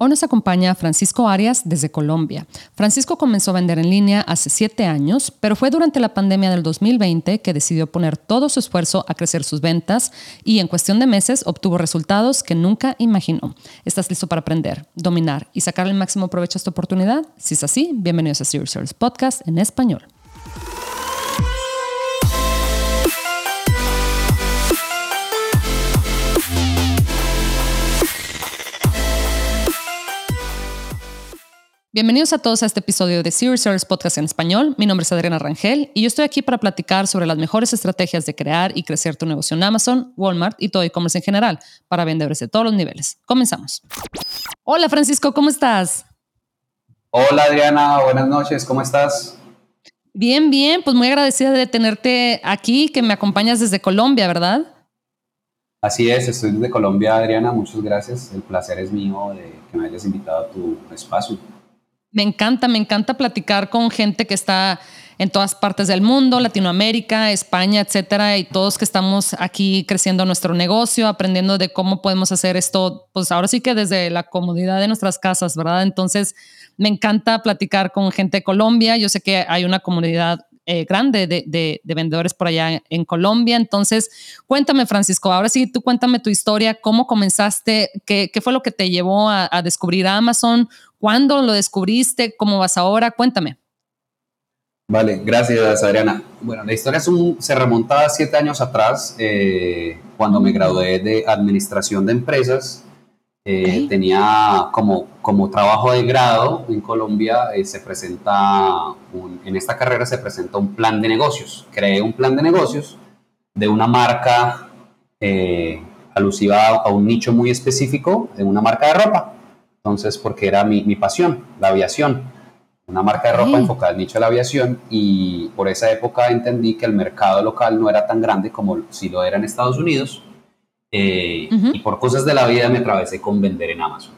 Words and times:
Hoy 0.00 0.10
nos 0.10 0.22
acompaña 0.22 0.76
Francisco 0.76 1.28
Arias 1.28 1.62
desde 1.64 1.90
Colombia. 1.90 2.46
Francisco 2.76 3.18
comenzó 3.18 3.50
a 3.50 3.54
vender 3.54 3.80
en 3.80 3.90
línea 3.90 4.20
hace 4.20 4.48
siete 4.48 4.86
años, 4.86 5.32
pero 5.40 5.56
fue 5.56 5.70
durante 5.70 5.98
la 5.98 6.14
pandemia 6.14 6.52
del 6.52 6.62
2020 6.62 7.40
que 7.40 7.52
decidió 7.52 7.90
poner 7.90 8.16
todo 8.16 8.48
su 8.48 8.60
esfuerzo 8.60 9.04
a 9.08 9.14
crecer 9.14 9.42
sus 9.42 9.60
ventas 9.60 10.12
y 10.44 10.60
en 10.60 10.68
cuestión 10.68 11.00
de 11.00 11.08
meses 11.08 11.42
obtuvo 11.46 11.78
resultados 11.78 12.44
que 12.44 12.54
nunca 12.54 12.94
imaginó. 13.00 13.56
¿Estás 13.84 14.08
listo 14.08 14.28
para 14.28 14.42
aprender, 14.42 14.86
dominar 14.94 15.48
y 15.52 15.62
sacar 15.62 15.88
el 15.88 15.94
máximo 15.94 16.28
provecho 16.28 16.58
a 16.58 16.60
esta 16.60 16.70
oportunidad? 16.70 17.26
Si 17.36 17.54
es 17.54 17.64
así, 17.64 17.90
bienvenidos 17.92 18.40
a 18.40 18.44
Serious 18.44 18.94
Podcast 18.94 19.48
en 19.48 19.58
español. 19.58 20.06
Bienvenidos 31.98 32.32
a 32.32 32.38
todos 32.38 32.62
a 32.62 32.66
este 32.66 32.78
episodio 32.78 33.24
de 33.24 33.32
Serious 33.32 33.62
Sellers 33.62 33.84
Podcast 33.84 34.18
en 34.18 34.24
español. 34.24 34.76
Mi 34.78 34.86
nombre 34.86 35.02
es 35.02 35.10
Adriana 35.10 35.40
Rangel 35.40 35.90
y 35.94 36.02
yo 36.02 36.06
estoy 36.06 36.24
aquí 36.24 36.42
para 36.42 36.58
platicar 36.58 37.08
sobre 37.08 37.26
las 37.26 37.36
mejores 37.38 37.72
estrategias 37.72 38.24
de 38.24 38.36
crear 38.36 38.70
y 38.78 38.84
crecer 38.84 39.16
tu 39.16 39.26
negocio 39.26 39.56
en 39.56 39.64
Amazon, 39.64 40.12
Walmart 40.16 40.54
y 40.62 40.68
todo 40.68 40.84
e-commerce 40.84 41.18
en 41.18 41.24
general 41.24 41.58
para 41.88 42.04
vendedores 42.04 42.38
de 42.38 42.46
todos 42.46 42.66
los 42.66 42.74
niveles. 42.74 43.18
Comenzamos. 43.24 43.82
Hola 44.62 44.88
Francisco, 44.88 45.34
¿cómo 45.34 45.48
estás? 45.50 46.06
Hola 47.10 47.42
Adriana, 47.42 48.00
buenas 48.04 48.28
noches, 48.28 48.64
¿cómo 48.64 48.80
estás? 48.80 49.36
Bien, 50.14 50.52
bien, 50.52 50.82
pues 50.84 50.94
muy 50.94 51.08
agradecida 51.08 51.50
de 51.50 51.66
tenerte 51.66 52.40
aquí, 52.44 52.90
que 52.90 53.02
me 53.02 53.14
acompañas 53.14 53.58
desde 53.58 53.80
Colombia, 53.80 54.28
¿verdad? 54.28 54.72
Así 55.82 56.08
es, 56.08 56.28
estoy 56.28 56.52
desde 56.52 56.70
Colombia, 56.70 57.16
Adriana, 57.16 57.50
muchas 57.50 57.82
gracias. 57.82 58.30
El 58.32 58.42
placer 58.42 58.78
es 58.78 58.92
mío 58.92 59.32
de 59.34 59.52
que 59.72 59.76
me 59.76 59.86
hayas 59.86 60.04
invitado 60.04 60.44
a 60.44 60.48
tu 60.48 60.78
espacio. 60.94 61.36
Me 62.10 62.22
encanta, 62.22 62.68
me 62.68 62.78
encanta 62.78 63.14
platicar 63.14 63.68
con 63.68 63.90
gente 63.90 64.26
que 64.26 64.34
está 64.34 64.80
en 65.18 65.30
todas 65.30 65.54
partes 65.54 65.88
del 65.88 66.00
mundo, 66.00 66.38
Latinoamérica, 66.38 67.32
España, 67.32 67.80
etcétera, 67.80 68.38
y 68.38 68.44
todos 68.44 68.78
que 68.78 68.84
estamos 68.84 69.34
aquí 69.38 69.84
creciendo 69.86 70.24
nuestro 70.24 70.54
negocio, 70.54 71.08
aprendiendo 71.08 71.58
de 71.58 71.72
cómo 71.72 72.00
podemos 72.00 72.30
hacer 72.30 72.56
esto, 72.56 73.08
pues 73.12 73.32
ahora 73.32 73.48
sí 73.48 73.60
que 73.60 73.74
desde 73.74 74.10
la 74.10 74.22
comodidad 74.22 74.80
de 74.80 74.86
nuestras 74.86 75.18
casas, 75.18 75.56
¿verdad? 75.56 75.82
Entonces, 75.82 76.34
me 76.76 76.88
encanta 76.88 77.42
platicar 77.42 77.90
con 77.90 78.12
gente 78.12 78.38
de 78.38 78.44
Colombia. 78.44 78.96
Yo 78.96 79.08
sé 79.08 79.20
que 79.20 79.44
hay 79.48 79.64
una 79.64 79.80
comunidad 79.80 80.46
eh, 80.70 80.84
grande 80.84 81.26
de, 81.26 81.80
vendedores 81.82 82.34
por 82.34 82.46
allá 82.46 82.82
en 82.88 83.04
Colombia. 83.04 83.56
Entonces, 83.56 84.10
cuéntame, 84.46 84.84
Francisco, 84.84 85.32
ahora 85.32 85.48
sí, 85.48 85.66
tú 85.66 85.80
cuéntame 85.80 86.20
tu 86.20 86.30
historia, 86.30 86.74
cómo 86.74 87.06
comenzaste, 87.06 87.90
qué, 88.04 88.30
fue 88.40 88.52
lo 88.52 88.62
que 88.62 88.70
te 88.70 88.90
llevó 88.90 89.30
a, 89.30 89.48
a 89.50 89.62
descubrir 89.62 90.06
Amazon, 90.06 90.68
¿Cuándo 90.98 91.42
lo 91.42 91.52
descubriste? 91.52 92.36
¿Cómo 92.36 92.58
vas 92.58 92.76
ahora? 92.76 93.12
Cuéntame. 93.12 93.58
Vale, 94.90 95.20
gracias 95.22 95.84
Adriana. 95.84 96.22
Bueno, 96.40 96.64
la 96.64 96.72
historia 96.72 96.98
se 96.98 97.54
remonta 97.54 98.06
a 98.06 98.08
siete 98.08 98.38
años 98.38 98.62
atrás, 98.62 99.14
eh, 99.18 100.00
cuando 100.16 100.40
me 100.40 100.50
gradué 100.50 100.98
de 100.98 101.24
Administración 101.26 102.06
de 102.06 102.12
Empresas. 102.12 102.84
Eh, 103.44 103.86
tenía 103.88 104.68
como, 104.72 105.06
como 105.22 105.50
trabajo 105.50 105.92
de 105.92 106.02
grado 106.04 106.64
en 106.68 106.80
Colombia, 106.80 107.50
eh, 107.54 107.64
se 107.64 107.80
presenta, 107.80 108.94
en 109.44 109.56
esta 109.56 109.76
carrera 109.76 110.04
se 110.04 110.18
presenta 110.18 110.56
un 110.56 110.74
plan 110.74 111.02
de 111.02 111.08
negocios. 111.08 111.66
Creé 111.70 112.00
un 112.00 112.14
plan 112.14 112.34
de 112.34 112.42
negocios 112.42 112.96
de 113.54 113.68
una 113.68 113.86
marca 113.86 114.70
alusiva 116.14 116.76
a 116.76 116.88
un 116.88 117.06
nicho 117.06 117.32
muy 117.32 117.50
específico, 117.50 118.30
de 118.36 118.44
una 118.44 118.62
marca 118.62 118.86
de 118.86 118.94
ropa. 118.94 119.37
Entonces, 119.88 120.18
porque 120.18 120.46
era 120.46 120.64
mi, 120.64 120.84
mi 120.84 120.96
pasión, 120.96 121.44
la 121.60 121.68
aviación, 121.68 122.22
una 122.88 123.02
marca 123.02 123.30
de 123.30 123.36
ropa 123.36 123.58
enfocada 123.58 123.92
al 123.92 123.98
nicho 123.98 124.14
de 124.14 124.20
la 124.20 124.26
aviación 124.26 124.80
y 124.88 125.48
por 125.54 125.68
esa 125.68 125.90
época 125.90 126.28
entendí 126.28 126.74
que 126.74 126.86
el 126.86 126.92
mercado 126.92 127.42
local 127.42 127.80
no 127.80 127.88
era 127.88 128.06
tan 128.06 128.20
grande 128.20 128.50
como 128.50 128.82
si 128.90 129.08
lo 129.08 129.22
era 129.22 129.36
en 129.36 129.44
Estados 129.44 129.78
Unidos 129.78 130.22
eh, 130.90 131.48
y 131.50 131.78
por 131.80 131.98
cosas 131.98 132.24
de 132.24 132.32
la 132.32 132.46
vida 132.46 132.68
me 132.70 132.78
atravesé 132.78 133.20
con 133.20 133.40
vender 133.40 133.70
en 133.70 133.82
Amazon. 133.82 134.14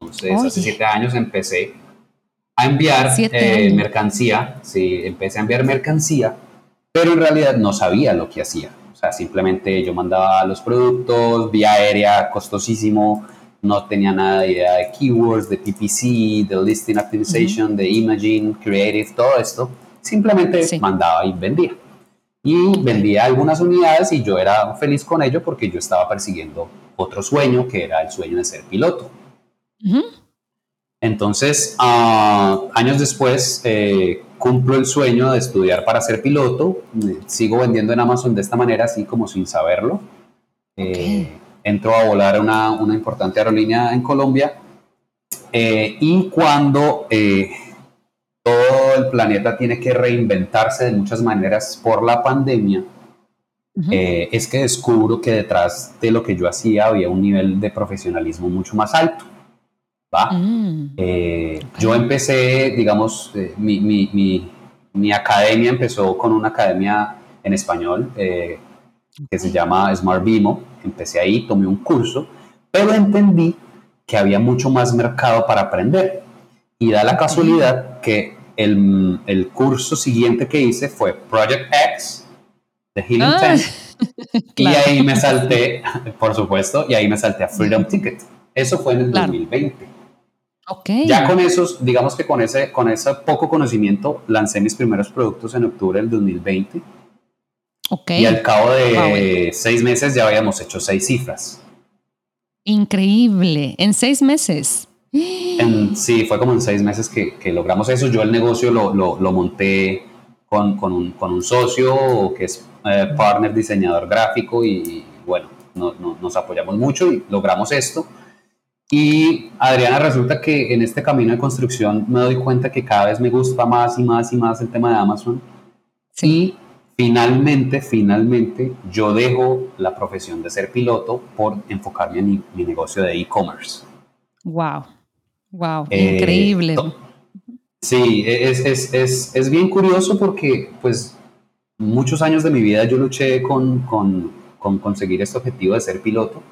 Entonces, 0.00 0.44
hace 0.44 0.62
siete 0.62 0.84
años 0.84 1.14
empecé 1.14 1.74
a 2.54 2.66
enviar 2.66 3.12
eh, 3.18 3.72
mercancía, 3.74 4.56
sí, 4.62 5.02
empecé 5.04 5.38
a 5.38 5.42
enviar 5.42 5.64
mercancía, 5.64 6.36
pero 6.92 7.12
en 7.12 7.20
realidad 7.20 7.56
no 7.56 7.72
sabía 7.72 8.12
lo 8.12 8.30
que 8.30 8.40
hacía. 8.40 8.70
O 8.92 8.96
sea, 8.96 9.12
simplemente 9.12 9.82
yo 9.84 9.92
mandaba 9.92 10.44
los 10.44 10.60
productos 10.60 11.50
vía 11.50 11.72
aérea, 11.72 12.30
costosísimo, 12.30 13.26
no 13.62 13.84
tenía 13.86 14.12
nada 14.12 14.42
de 14.42 14.52
idea 14.52 14.74
de 14.74 14.92
keywords, 14.98 15.48
de 15.48 15.58
PPC, 15.58 16.48
de 16.48 16.62
listing 16.64 16.98
optimization, 16.98 17.76
de 17.76 17.88
imaging, 17.88 18.54
creative, 18.54 19.12
todo 19.14 19.36
esto. 19.38 19.70
Simplemente 20.00 20.78
mandaba 20.78 21.24
y 21.24 21.32
vendía. 21.32 21.76
Y 22.42 22.80
vendía 22.80 23.24
algunas 23.24 23.60
unidades 23.60 24.12
y 24.12 24.22
yo 24.22 24.38
era 24.38 24.74
feliz 24.76 25.04
con 25.04 25.22
ello 25.22 25.42
porque 25.42 25.68
yo 25.68 25.78
estaba 25.78 26.08
persiguiendo 26.08 26.68
otro 26.94 27.22
sueño 27.22 27.66
que 27.66 27.84
era 27.84 28.02
el 28.02 28.10
sueño 28.10 28.36
de 28.36 28.44
ser 28.44 28.62
piloto. 28.64 29.10
Entonces, 31.00 31.74
ah, 31.78 32.60
años 32.74 32.98
después, 32.98 33.60
eh, 33.64 34.22
cumplo 34.38 34.76
el 34.76 34.86
sueño 34.86 35.32
de 35.32 35.38
estudiar 35.38 35.84
para 35.84 36.00
ser 36.00 36.22
piloto. 36.22 36.82
Sigo 37.26 37.58
vendiendo 37.58 37.92
en 37.92 38.00
Amazon 38.00 38.34
de 38.34 38.40
esta 38.40 38.56
manera, 38.56 38.84
así 38.84 39.04
como 39.04 39.26
sin 39.26 39.46
saberlo. 39.46 40.00
Eh, 40.76 41.38
entró 41.66 41.96
a 41.96 42.04
volar 42.04 42.40
una, 42.40 42.70
una 42.70 42.94
importante 42.94 43.40
aerolínea 43.40 43.92
en 43.92 44.00
Colombia 44.00 44.54
eh, 45.52 45.96
y 45.98 46.28
cuando 46.28 47.08
eh, 47.10 47.50
todo 48.40 48.94
el 48.98 49.08
planeta 49.08 49.58
tiene 49.58 49.80
que 49.80 49.92
reinventarse 49.92 50.84
de 50.84 50.92
muchas 50.92 51.20
maneras 51.22 51.80
por 51.82 52.04
la 52.04 52.22
pandemia, 52.22 52.84
eh, 53.90 54.28
es 54.30 54.46
que 54.46 54.58
descubro 54.58 55.20
que 55.20 55.32
detrás 55.32 55.96
de 56.00 56.12
lo 56.12 56.22
que 56.22 56.36
yo 56.36 56.48
hacía 56.48 56.86
había 56.86 57.08
un 57.08 57.20
nivel 57.20 57.58
de 57.58 57.70
profesionalismo 57.70 58.48
mucho 58.48 58.76
más 58.76 58.94
alto. 58.94 59.24
¿va? 60.14 60.30
Mm. 60.30 60.94
Yo 61.80 61.96
empecé, 61.96 62.74
digamos, 62.76 63.32
mi, 63.56 63.80
mi, 63.80 64.08
mi, 64.12 64.52
mi, 64.92 65.10
academia 65.10 65.70
empezó 65.70 66.16
con 66.16 66.32
una 66.32 66.48
academia 66.48 67.16
en 67.42 67.52
español 67.52 68.12
que 69.30 69.38
se 69.38 69.50
llama 69.50 69.94
Smart 69.94 70.22
Bimo. 70.22 70.62
Empecé 70.84 71.20
ahí, 71.20 71.46
tomé 71.46 71.66
un 71.66 71.76
curso, 71.76 72.28
pero 72.70 72.92
entendí 72.92 73.56
que 74.06 74.16
había 74.16 74.38
mucho 74.38 74.70
más 74.70 74.94
mercado 74.94 75.46
para 75.46 75.62
aprender. 75.62 76.22
Y 76.78 76.90
da 76.90 77.04
la 77.04 77.16
casualidad 77.16 78.00
que 78.00 78.36
el, 78.56 79.20
el 79.26 79.48
curso 79.48 79.96
siguiente 79.96 80.46
que 80.46 80.60
hice 80.60 80.88
fue 80.88 81.14
Project 81.14 81.72
X, 81.94 82.26
de 82.94 83.02
Healing 83.02 83.22
ah, 83.22 83.56
Y 84.56 84.66
ahí 84.66 85.02
me 85.02 85.16
salté, 85.16 85.82
por 86.18 86.34
supuesto, 86.34 86.86
y 86.88 86.94
ahí 86.94 87.08
me 87.08 87.16
salté 87.16 87.44
a 87.44 87.48
Freedom 87.48 87.84
Ticket. 87.86 88.22
Eso 88.54 88.78
fue 88.78 88.94
en 88.94 89.00
el 89.00 89.10
2020. 89.10 89.96
Okay. 90.68 91.06
Ya 91.06 91.26
con 91.26 91.38
esos, 91.38 91.84
digamos 91.84 92.16
que 92.16 92.26
con 92.26 92.40
ese, 92.40 92.72
con 92.72 92.90
ese 92.90 93.14
poco 93.14 93.48
conocimiento, 93.48 94.22
lancé 94.26 94.60
mis 94.60 94.74
primeros 94.74 95.10
productos 95.10 95.54
en 95.54 95.64
octubre 95.64 96.00
del 96.00 96.10
2020 96.10 96.82
y 98.08 98.24
al 98.24 98.42
cabo 98.42 98.70
de 98.70 99.50
seis 99.52 99.82
meses 99.82 100.14
ya 100.14 100.26
habíamos 100.26 100.60
hecho 100.60 100.80
seis 100.80 101.06
cifras. 101.06 101.62
Increíble, 102.64 103.76
en 103.78 103.94
seis 103.94 104.20
meses. 104.22 104.88
sí, 105.12 106.24
fue 106.26 106.38
como 106.38 106.52
en 106.52 106.60
seis 106.60 106.82
meses 106.82 107.08
que, 107.08 107.52
logramos 107.52 107.88
eso. 107.88 108.08
Yo 108.08 108.22
el 108.22 108.32
negocio 108.32 108.72
lo, 108.72 108.92
lo, 108.92 109.32
monté 109.32 110.02
con, 110.46 110.76
con, 110.76 110.92
un, 110.92 111.12
con, 111.12 111.32
un, 111.32 111.42
socio 111.42 112.34
que 112.36 112.46
es 112.46 112.66
eh, 112.84 113.08
partner 113.16 113.54
diseñador 113.54 114.08
gráfico 114.08 114.64
y, 114.64 115.04
bueno, 115.24 115.48
no, 115.74 115.94
nos 116.20 116.36
apoyamos 116.36 116.76
mucho 116.76 117.12
y 117.12 117.24
logramos 117.28 117.70
esto. 117.70 118.06
Y 118.90 119.50
Adriana, 119.60 120.00
resulta 120.00 120.40
que 120.40 120.74
en 120.74 120.82
este 120.82 121.02
camino 121.04 121.32
de 121.32 121.38
construcción 121.38 122.04
me 122.08 122.20
doy 122.20 122.36
cuenta 122.36 122.70
que 122.70 122.84
cada 122.84 123.06
vez 123.06 123.20
me 123.20 123.30
gusta 123.30 123.64
más 123.64 123.96
y 123.98 124.02
más 124.02 124.32
y 124.32 124.36
más 124.36 124.60
el 124.60 124.70
tema 124.70 124.90
de 124.90 124.96
Amazon. 124.96 125.40
Sí 126.12 126.56
finalmente, 126.96 127.82
finalmente, 127.82 128.72
yo 128.90 129.12
dejo 129.12 129.68
la 129.78 129.94
profesión 129.94 130.42
de 130.42 130.50
ser 130.50 130.72
piloto 130.72 131.22
por 131.36 131.58
enfocarme 131.68 132.18
en 132.20 132.44
mi, 132.54 132.64
negocio 132.64 133.02
de 133.02 133.20
e-commerce. 133.20 133.84
Wow, 134.44 134.84
wow, 135.50 135.86
eh, 135.90 136.14
increíble. 136.14 136.76
Sí, 137.82 138.24
es, 138.26 138.64
es, 138.64 138.94
es, 138.94 139.36
es, 139.36 139.50
bien 139.50 139.68
curioso 139.68 140.18
porque 140.18 140.70
pues 140.80 141.16
muchos 141.78 142.22
años 142.22 142.42
de 142.42 142.50
mi 142.50 142.62
vida 142.62 142.84
yo 142.84 142.96
luché 142.96 143.42
con, 143.42 143.80
con, 143.80 144.32
con 144.58 144.78
conseguir 144.78 145.20
este 145.20 145.36
objetivo 145.38 145.74
de 145.74 145.80
ser 145.80 146.00
piloto. 146.00 146.42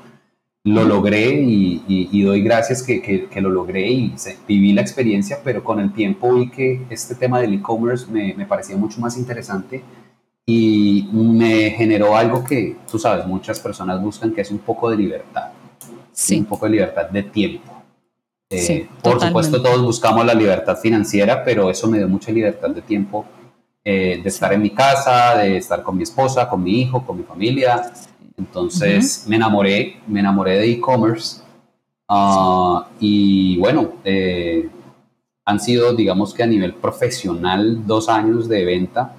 Lo 0.66 0.84
logré 0.84 1.42
y, 1.42 1.82
y, 1.86 2.22
doy 2.22 2.42
gracias 2.42 2.82
que, 2.82 3.02
que, 3.02 3.26
que, 3.26 3.40
lo 3.42 3.50
logré 3.50 3.90
y 3.90 4.14
viví 4.48 4.72
la 4.72 4.80
experiencia, 4.80 5.40
pero 5.44 5.62
con 5.62 5.78
el 5.78 5.92
tiempo 5.92 6.32
vi 6.34 6.48
que 6.50 6.86
este 6.88 7.14
tema 7.14 7.38
del 7.38 7.52
e-commerce 7.52 8.10
me, 8.10 8.32
me 8.32 8.46
parecía 8.46 8.74
mucho 8.74 8.98
más 8.98 9.18
interesante 9.18 9.82
y 10.46 11.08
me 11.12 11.70
generó 11.70 12.16
algo 12.16 12.44
que, 12.44 12.76
tú 12.90 12.98
sabes, 12.98 13.26
muchas 13.26 13.60
personas 13.60 14.00
buscan, 14.02 14.32
que 14.32 14.42
es 14.42 14.50
un 14.50 14.58
poco 14.58 14.90
de 14.90 14.96
libertad. 14.96 15.50
Sí. 16.12 16.38
Un 16.38 16.44
poco 16.44 16.66
de 16.66 16.72
libertad 16.72 17.08
de 17.08 17.22
tiempo. 17.22 17.72
Eh, 18.50 18.88
por 19.02 19.20
supuesto, 19.20 19.60
todos 19.60 19.82
buscamos 19.82 20.24
la 20.24 20.34
libertad 20.34 20.76
financiera, 20.76 21.42
pero 21.44 21.70
eso 21.70 21.88
me 21.88 21.98
dio 21.98 22.08
mucha 22.08 22.30
libertad 22.30 22.70
de 22.70 22.82
tiempo 22.82 23.24
eh, 23.84 24.20
de 24.22 24.28
estar 24.28 24.52
en 24.52 24.62
mi 24.62 24.70
casa, 24.70 25.36
de 25.38 25.56
estar 25.56 25.82
con 25.82 25.96
mi 25.96 26.04
esposa, 26.04 26.48
con 26.48 26.62
mi 26.62 26.82
hijo, 26.82 27.04
con 27.04 27.16
mi 27.16 27.24
familia. 27.24 27.92
Entonces 28.36 29.24
me 29.28 29.36
enamoré, 29.36 30.00
me 30.06 30.20
enamoré 30.20 30.58
de 30.58 30.70
e-commerce. 30.70 31.42
Ah, 32.08 32.86
y 33.00 33.56
bueno, 33.58 33.94
eh, 34.04 34.68
han 35.44 35.60
sido, 35.60 35.94
digamos 35.94 36.34
que 36.34 36.42
a 36.42 36.46
nivel 36.46 36.74
profesional, 36.74 37.86
dos 37.86 38.08
años 38.08 38.48
de 38.48 38.64
venta. 38.64 39.14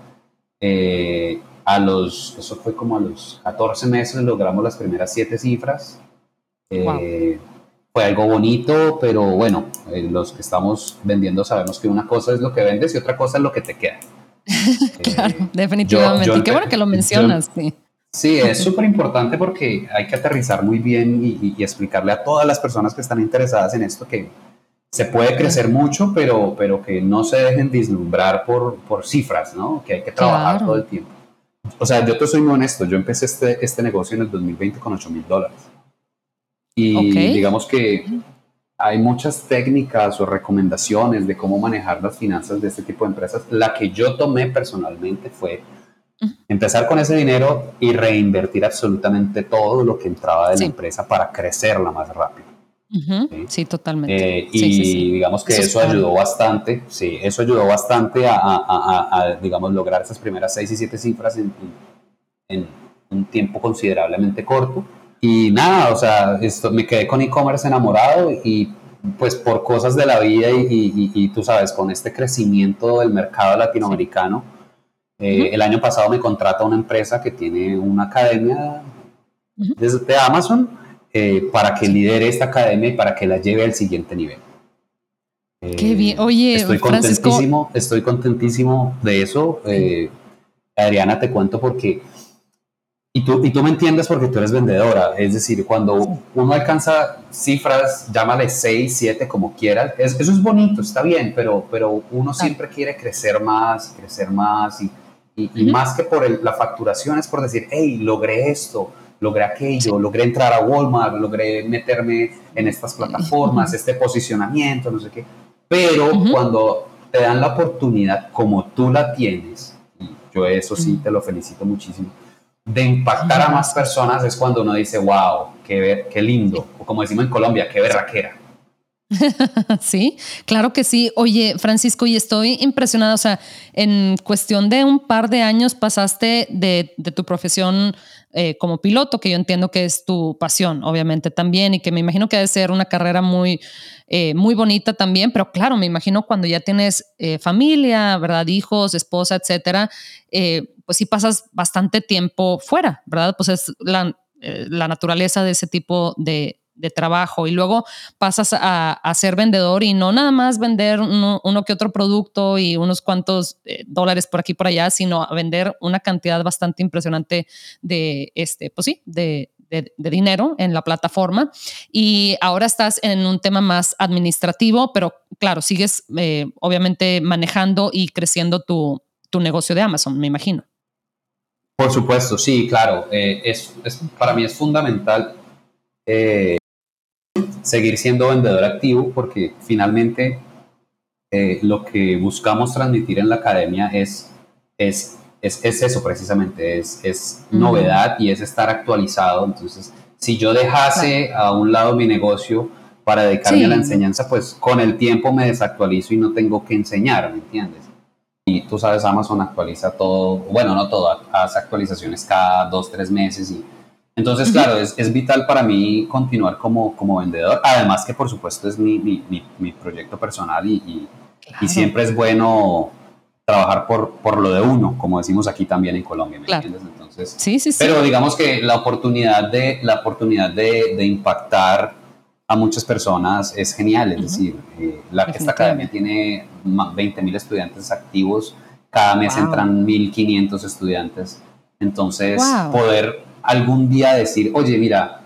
A 0.62 1.80
los, 1.80 2.36
eso 2.38 2.56
fue 2.58 2.76
como 2.76 2.98
a 2.98 3.00
los 3.00 3.42
14 3.44 3.88
meses 3.88 4.22
logramos 4.24 4.64
las 4.64 4.78
primeras 4.78 5.14
siete 5.14 5.38
cifras. 5.38 6.00
Wow 6.70 7.00
fue 7.96 8.04
algo 8.04 8.28
bonito, 8.28 8.98
pero 9.00 9.24
bueno, 9.38 9.68
eh, 9.90 10.02
los 10.12 10.34
que 10.34 10.42
estamos 10.42 10.98
vendiendo 11.06 11.46
sabemos 11.46 11.80
que 11.80 11.88
una 11.88 12.06
cosa 12.06 12.34
es 12.34 12.42
lo 12.42 12.54
que 12.54 12.62
vendes 12.62 12.94
y 12.94 12.98
otra 12.98 13.16
cosa 13.16 13.38
es 13.38 13.44
lo 13.44 13.54
que 13.54 13.62
te 13.62 13.76
queda. 13.76 14.00
claro, 15.02 15.34
eh, 15.40 15.50
definitivamente. 15.54 16.44
qué 16.44 16.52
bueno 16.52 16.68
que 16.68 16.76
lo 16.76 16.88
mencionas. 16.88 17.50
sí. 17.56 17.74
sí, 18.12 18.38
es 18.38 18.62
súper 18.62 18.84
importante 18.84 19.38
porque 19.38 19.88
hay 19.96 20.08
que 20.08 20.16
aterrizar 20.16 20.62
muy 20.62 20.80
bien 20.80 21.22
y, 21.24 21.64
explicarle 21.64 22.12
a 22.12 22.22
todas 22.22 22.46
las 22.46 22.60
personas 22.60 22.94
que 22.94 23.00
están 23.00 23.22
interesadas 23.22 23.74
en 23.76 23.84
esto 23.84 24.06
que 24.06 24.28
se 24.96 25.04
puede 25.04 25.36
crecer 25.36 25.68
mucho, 25.68 26.14
pero, 26.16 26.56
pero 26.58 26.82
que 26.82 27.02
no 27.02 27.26
se 27.26 27.36
dejen 27.36 27.70
vislumbrar 27.70 28.46
por, 28.46 28.78
por 28.78 29.06
cifras, 29.06 29.54
¿no? 29.54 29.84
Que 29.86 29.96
hay 29.96 30.04
que 30.04 30.14
trabajar 30.14 30.60
todo 30.60 30.78
el 30.78 30.86
tiempo. 30.86 31.10
O 31.78 31.86
sea, 31.86 32.06
yo 32.06 32.18
te 32.18 32.26
soy 32.26 32.40
muy 32.40 32.54
honesto, 32.54 32.86
yo 32.86 32.96
empecé 32.96 33.26
este, 33.26 33.58
este 33.66 33.84
negocio 33.84 34.16
en 34.16 34.22
el 34.22 34.32
2020 34.32 34.80
con 34.80 34.94
8 34.94 35.10
mil 35.10 35.26
dólares. 35.28 35.58
Y 36.76 37.12
digamos 37.34 37.66
que 37.66 38.06
hay 38.78 38.98
muchas 38.98 39.42
técnicas 39.42 40.22
o 40.22 40.26
recomendaciones 40.26 41.28
de 41.28 41.36
cómo 41.36 41.60
manejar 41.60 42.02
las 42.02 42.18
finanzas 42.18 42.62
de 42.62 42.70
este 42.70 42.84
tipo 42.84 43.04
de 43.04 43.10
empresas. 43.10 43.42
La 43.50 43.74
que 43.74 43.90
yo 43.90 44.16
tomé 44.16 44.46
personalmente 44.46 45.30
fue 45.30 45.62
empezar 46.48 46.88
con 46.88 47.00
ese 47.00 47.18
dinero 47.18 47.74
y 47.82 47.92
reinvertir 47.92 48.64
absolutamente 48.64 49.44
todo 49.44 49.84
lo 49.84 50.00
que 50.00 50.08
entraba 50.08 50.52
de 50.52 50.58
la 50.58 50.66
empresa 50.66 51.06
para 51.06 51.34
crecerla 51.34 51.92
más 51.92 52.08
rápido. 52.16 52.45
¿Sí? 53.48 53.66
totalmente. 53.66 54.40
Eh, 54.40 54.48
y 54.52 55.14
digamos 55.14 55.44
que 55.44 55.54
eso, 55.54 55.80
ayudó 55.80 56.14
bastante, 56.14 56.84
sí, 56.88 57.18
eso 57.22 57.42
ayudó 57.42 57.66
bastante 57.66 58.26
a, 58.28 59.38
digamos, 59.42 59.74
lograr 59.74 60.02
esas 60.02 60.20
primeras 60.20 60.54
seis 60.54 60.72
y 60.72 60.78
siete 60.78 60.98
cifras 60.98 61.38
en, 61.38 61.54
en 62.48 62.68
un 63.10 63.26
tiempo 63.26 63.62
considerablemente 63.62 64.44
corto. 64.46 64.86
Y 65.22 65.52
nada, 65.52 65.92
o 65.92 65.96
sea, 65.96 66.38
esto, 66.42 66.72
me 66.72 66.86
quedé 66.86 67.08
con 67.08 67.22
e-commerce 67.22 67.68
enamorado 67.68 68.32
y 68.32 68.72
pues 69.18 69.36
por 69.36 69.64
cosas 69.64 69.96
de 69.96 70.06
la 70.06 70.20
vida 70.20 70.50
y, 70.50 71.12
y, 71.14 71.30
tú 71.30 71.44
sabes, 71.44 71.72
con 71.74 71.92
este 71.92 72.12
crecimiento 72.12 73.00
del 73.00 73.12
mercado 73.12 73.58
latinoamericano, 73.58 74.44
eh, 75.20 75.50
el 75.54 75.62
año 75.62 75.80
pasado 75.80 76.10
me 76.10 76.20
contrata 76.20 76.64
una 76.64 76.76
empresa 76.76 77.22
que 77.22 77.32
tiene 77.32 77.78
una 77.78 78.04
academia 78.04 78.84
de 79.56 80.18
Amazon 80.18 80.70
eh, 81.18 81.48
para 81.50 81.74
que 81.74 81.88
lidere 81.88 82.28
esta 82.28 82.44
academia 82.44 82.90
y 82.90 82.92
para 82.92 83.16
que 83.16 83.26
la 83.26 83.38
lleve 83.38 83.64
al 83.64 83.74
siguiente 83.74 84.18
nivel. 84.18 84.38
Qué 85.62 85.96
bien. 85.96 86.20
Oye, 86.20 86.56
estoy 86.56 86.78
contentísimo, 86.78 87.72
estoy 87.74 88.02
contentísimo 88.02 88.98
de 89.02 89.22
eso. 89.22 89.62
Eh, 89.66 90.10
Adriana, 90.76 91.18
te 91.18 91.32
cuento 91.32 91.58
porque 91.62 92.02
y 93.14 93.24
tú, 93.24 93.46
y 93.46 93.52
tú 93.52 93.64
me 93.64 93.70
entiendes 93.70 94.10
porque 94.10 94.28
tú 94.28 94.40
eres 94.40 94.52
vendedora. 94.52 95.14
Es 95.18 95.34
decir, 95.34 95.66
cuando 95.66 96.20
uno 96.36 96.54
alcanza 96.54 97.22
cifras, 97.32 98.12
llámale 98.12 98.50
6, 98.50 98.94
7, 98.94 99.26
como 99.26 99.56
quieras, 99.56 99.94
eso 99.98 100.20
es 100.20 100.44
bonito, 100.44 100.82
está 100.82 101.02
bien, 101.02 101.32
pero, 101.34 101.66
pero 101.72 102.04
uno 102.12 102.34
siempre 102.34 102.68
quiere 102.68 102.98
crecer 102.98 103.42
más, 103.42 103.96
crecer 103.98 104.30
más 104.32 104.82
y, 104.82 104.92
y, 105.38 105.72
más 105.72 105.94
que 105.94 106.04
por 106.04 106.30
la 106.44 106.52
facturación 106.52 107.18
es 107.18 107.28
por 107.30 107.40
decir, 107.40 107.70
hey, 107.72 108.00
logré 108.02 108.52
esto, 108.52 108.92
logré 109.26 109.44
aquello, 109.44 110.00
logré 110.00 110.24
entrar 110.24 110.54
a 110.54 110.60
Walmart, 110.60 111.16
logré 111.16 111.64
meterme 111.68 112.32
en 112.54 112.68
estas 112.68 112.94
plataformas, 112.94 113.74
este 113.74 113.96
posicionamiento, 113.96 114.92
no 114.92 115.00
sé 115.00 115.10
qué. 115.10 115.26
Pero 115.68 116.12
cuando 116.32 116.88
te 117.12 117.22
dan 117.22 117.42
la 117.42 117.48
oportunidad 117.48 118.30
como 118.32 118.66
tú 118.66 118.92
la 118.92 119.14
tienes, 119.14 119.76
y 120.00 120.10
yo 120.34 120.46
eso 120.46 120.76
sí 120.76 121.00
te 121.04 121.10
lo 121.10 121.22
felicito 121.22 121.66
muchísimo, 121.66 122.10
de 122.64 122.84
impactar 122.84 123.42
a 123.42 123.50
más 123.50 123.74
personas 123.74 124.24
es 124.24 124.36
cuando 124.36 124.62
uno 124.62 124.74
dice, 124.74 124.98
wow, 124.98 125.48
qué, 125.66 126.08
qué 126.12 126.22
lindo, 126.22 126.68
o 126.80 126.86
como 126.86 127.02
decimos 127.02 127.26
en 127.26 127.32
Colombia, 127.32 127.68
qué 127.68 127.82
berraquera. 127.82 128.45
sí, 129.82 130.18
claro 130.46 130.74
que 130.74 130.84
sí. 130.84 131.12
Oye, 131.16 131.56
Francisco, 131.60 132.08
y 132.08 132.16
estoy 132.16 132.58
impresionada, 132.60 133.14
o 133.14 133.18
sea, 133.18 133.40
en 133.74 134.16
cuestión 134.24 134.70
de 134.70 134.84
un 134.84 135.00
par 135.00 135.30
de 135.30 135.44
años 135.44 135.76
pasaste 135.76 136.48
de, 136.50 136.96
tu 137.16 137.24
profesión 137.24 137.96
eh, 138.34 138.58
como 138.58 138.80
piloto, 138.80 139.20
que 139.20 139.30
yo 139.30 139.36
entiendo 139.36 139.70
que 139.70 139.86
es 139.86 140.06
tu 140.06 140.38
pasión, 140.40 140.84
obviamente 140.84 141.30
también, 141.30 141.76
y 141.76 141.80
que 141.80 141.92
me 141.92 142.00
imagino 142.00 142.28
que 142.28 142.38
debe 142.38 142.48
ser 142.48 142.72
una 142.72 142.86
carrera 142.86 143.22
muy, 143.22 143.60
eh, 144.08 144.34
muy 144.34 144.56
bonita 144.56 144.94
también, 144.94 145.32
pero 145.32 145.52
claro, 145.52 145.78
me 145.78 145.86
imagino 145.86 146.24
cuando 146.24 146.48
ya 146.48 146.60
tienes 146.60 147.06
eh, 147.20 147.38
familia, 147.38 148.18
¿verdad? 148.18 148.48
Hijos, 148.48 148.96
esposa, 148.96 149.36
etcétera, 149.36 149.90
pues 150.86 150.98
sí 150.98 151.06
pasas 151.06 151.46
bastante 151.52 152.02
tiempo 152.02 152.60
fuera, 152.60 153.04
¿verdad? 153.06 153.36
Pues 153.38 153.50
es 153.50 153.72
la, 153.80 154.18
la 154.40 154.88
naturaleza 154.88 155.44
de 155.44 155.52
ese 155.52 155.68
tipo 155.68 156.14
de, 156.18 156.60
de 156.76 156.90
trabajo 156.90 157.48
y 157.48 157.52
luego 157.52 157.86
pasas 158.18 158.54
a, 158.54 159.12
ser 159.16 159.36
vendedor 159.36 159.84
y 159.84 159.94
no 159.94 160.12
nada 160.12 160.32
más 160.32 160.60
vender 160.60 161.00
uno, 161.00 161.64
que 161.66 161.74
otro 161.74 161.92
producto 161.92 162.58
y 162.58 162.76
unos 162.76 163.02
cuantos 163.02 163.58
eh, 163.66 163.84
dólares 163.88 164.28
por 164.28 164.42
aquí 164.42 164.54
por 164.54 164.68
allá, 164.68 164.90
sino 164.90 165.24
a 165.24 165.34
vender 165.34 165.76
una 165.80 166.02
cantidad 166.02 166.44
bastante 166.44 166.84
impresionante 166.84 167.48
de 167.82 168.32
este, 168.36 168.70
pues 168.70 168.86
sí, 168.86 169.02
de, 169.06 169.52
dinero 169.98 170.56
en 170.58 170.74
la 170.74 170.84
plataforma 170.84 171.52
y 171.92 172.38
ahora 172.40 172.66
estás 172.66 173.00
en 173.04 173.26
un 173.26 173.40
tema 173.40 173.60
más 173.60 173.94
administrativo, 174.00 174.94
pero 174.94 175.14
claro, 175.38 175.62
sigues 175.62 176.06
eh, 176.16 176.46
obviamente 176.62 177.20
manejando 177.20 177.90
y 177.92 178.08
creciendo 178.10 178.62
tu, 178.62 179.02
negocio 179.38 179.76
de 179.76 179.82
Amazon, 179.82 180.18
me 180.18 180.28
imagino. 180.28 180.64
Por 181.76 181.92
supuesto, 181.92 182.38
sí, 182.38 182.70
claro. 182.70 183.10
Eh, 183.12 183.42
es, 183.44 183.74
para 184.18 184.34
mí 184.34 184.46
es 184.46 184.54
fundamental 184.54 185.36
seguir 187.66 187.98
siendo 187.98 188.28
vendedor 188.28 188.64
activo 188.64 189.12
porque 189.14 189.54
finalmente 189.60 190.40
eh, 191.32 191.60
lo 191.64 191.84
que 191.84 192.16
buscamos 192.18 192.74
transmitir 192.74 193.18
en 193.18 193.28
la 193.28 193.38
academia 193.38 193.88
es, 193.88 194.32
es, 194.78 195.18
es, 195.42 195.64
eso 195.64 196.04
precisamente, 196.04 196.78
es, 196.78 197.00
es 197.04 197.46
novedad 197.50 198.18
y 198.20 198.30
es 198.30 198.40
estar 198.40 198.70
actualizado. 198.70 199.46
Entonces, 199.46 199.92
si 200.18 200.38
yo 200.38 200.54
dejase 200.54 201.34
a 201.34 201.52
un 201.54 201.72
lado 201.72 201.96
mi 201.96 202.08
negocio 202.08 202.70
para 203.04 203.24
dedicarme 203.24 203.66
a 203.66 203.70
la 203.70 203.76
enseñanza, 203.76 204.30
pues 204.30 204.56
con 204.60 204.80
el 204.80 204.98
tiempo 204.98 205.34
me 205.34 205.48
desactualizo 205.48 206.14
y 206.14 206.18
no 206.18 206.34
tengo 206.34 206.64
que 206.64 206.76
enseñar, 206.76 207.32
¿me 207.32 207.38
entiendes? 207.38 207.84
Y 208.46 208.62
tú 208.68 208.78
sabes, 208.78 209.04
Amazon 209.04 209.42
actualiza 209.42 209.90
todo, 209.90 210.38
bueno, 210.38 210.76
no 210.76 210.88
todo, 210.88 211.20
hace 211.32 211.58
actualizaciones 211.58 212.26
cada 212.26 212.70
dos, 212.70 212.92
tres 212.92 213.10
meses 213.10 213.50
y 213.50 213.66
entonces, 214.16 214.52
claro, 214.52 214.78
es, 214.78 214.94
es, 214.98 215.12
vital 215.12 215.46
para 215.46 215.62
mí 215.62 216.08
continuar 216.10 216.58
como, 216.58 216.96
como 216.96 217.18
vendedor, 217.18 217.60
además 217.64 218.06
que 218.06 218.14
por 218.14 218.30
supuesto 218.30 218.70
es 218.70 218.80
mi, 218.80 218.98
mi, 218.98 219.22
mi, 219.60 219.72
proyecto 219.74 220.18
personal 220.18 220.66
y, 220.66 221.08
y, 221.62 221.68
siempre 221.68 222.04
es 222.04 222.16
bueno 222.16 222.92
trabajar 223.44 223.86
por, 223.86 224.12
por 224.18 224.38
lo 224.38 224.52
de 224.52 224.62
uno, 224.62 224.96
como 224.98 225.18
decimos 225.18 225.48
aquí 225.48 225.66
también 225.66 225.98
en 225.98 226.04
Colombia, 226.04 226.40
¿me 226.40 226.52
entiendes? 226.52 226.82
Entonces, 226.82 227.36
sí, 227.38 227.60
sí, 227.60 227.74
sí. 227.74 227.78
Pero 227.78 228.02
digamos 228.02 228.38
que 228.38 228.62
la 228.62 228.76
oportunidad 228.76 229.52
de, 229.52 229.80
la 229.84 229.96
oportunidad 229.96 230.50
de, 230.50 230.96
de 230.96 231.06
impactar 231.06 231.94
a 232.48 232.56
muchas 232.56 232.86
personas 232.86 233.54
es 233.58 233.74
genial, 233.74 234.14
es 234.14 234.22
decir, 234.22 234.56
eh, 234.80 235.02
la, 235.12 235.24
esta 235.24 235.52
academia 235.52 235.90
tiene 235.90 236.48
20 236.64 237.22
mil 237.22 237.36
estudiantes 237.36 237.92
activos, 237.92 238.56
cada 238.90 239.16
mes 239.16 239.36
entran 239.36 239.86
1.500 239.86 240.64
estudiantes, 240.64 241.42
entonces 241.80 242.42
poder 242.72 243.24
algún 243.46 243.90
día 243.90 244.14
decir, 244.14 244.52
oye, 244.54 244.78
mira, 244.78 245.22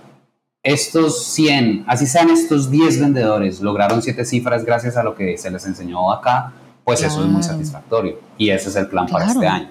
estos 0.64 1.24
100, 1.26 1.86
así 1.88 2.06
sean 2.06 2.30
estos 2.30 2.70
10 2.70 3.00
vendedores, 3.00 3.62
lograron 3.62 4.02
siete 4.02 4.26
cifras 4.26 4.66
gracias 4.66 4.98
a 4.98 5.04
lo 5.04 5.16
que 5.16 5.38
se 5.38 5.50
les 5.50 5.66
enseñó 5.66 6.12
acá, 6.12 6.54
pues 6.84 7.02
eso 7.02 7.22
es 7.24 7.28
muy 7.28 7.44
satisfactorio. 7.44 8.20
Y 8.38 8.50
ese 8.50 8.70
es 8.70 8.76
el 8.76 8.88
plan 8.88 9.08
para 9.08 9.26
este 9.26 9.48
año. 9.48 9.70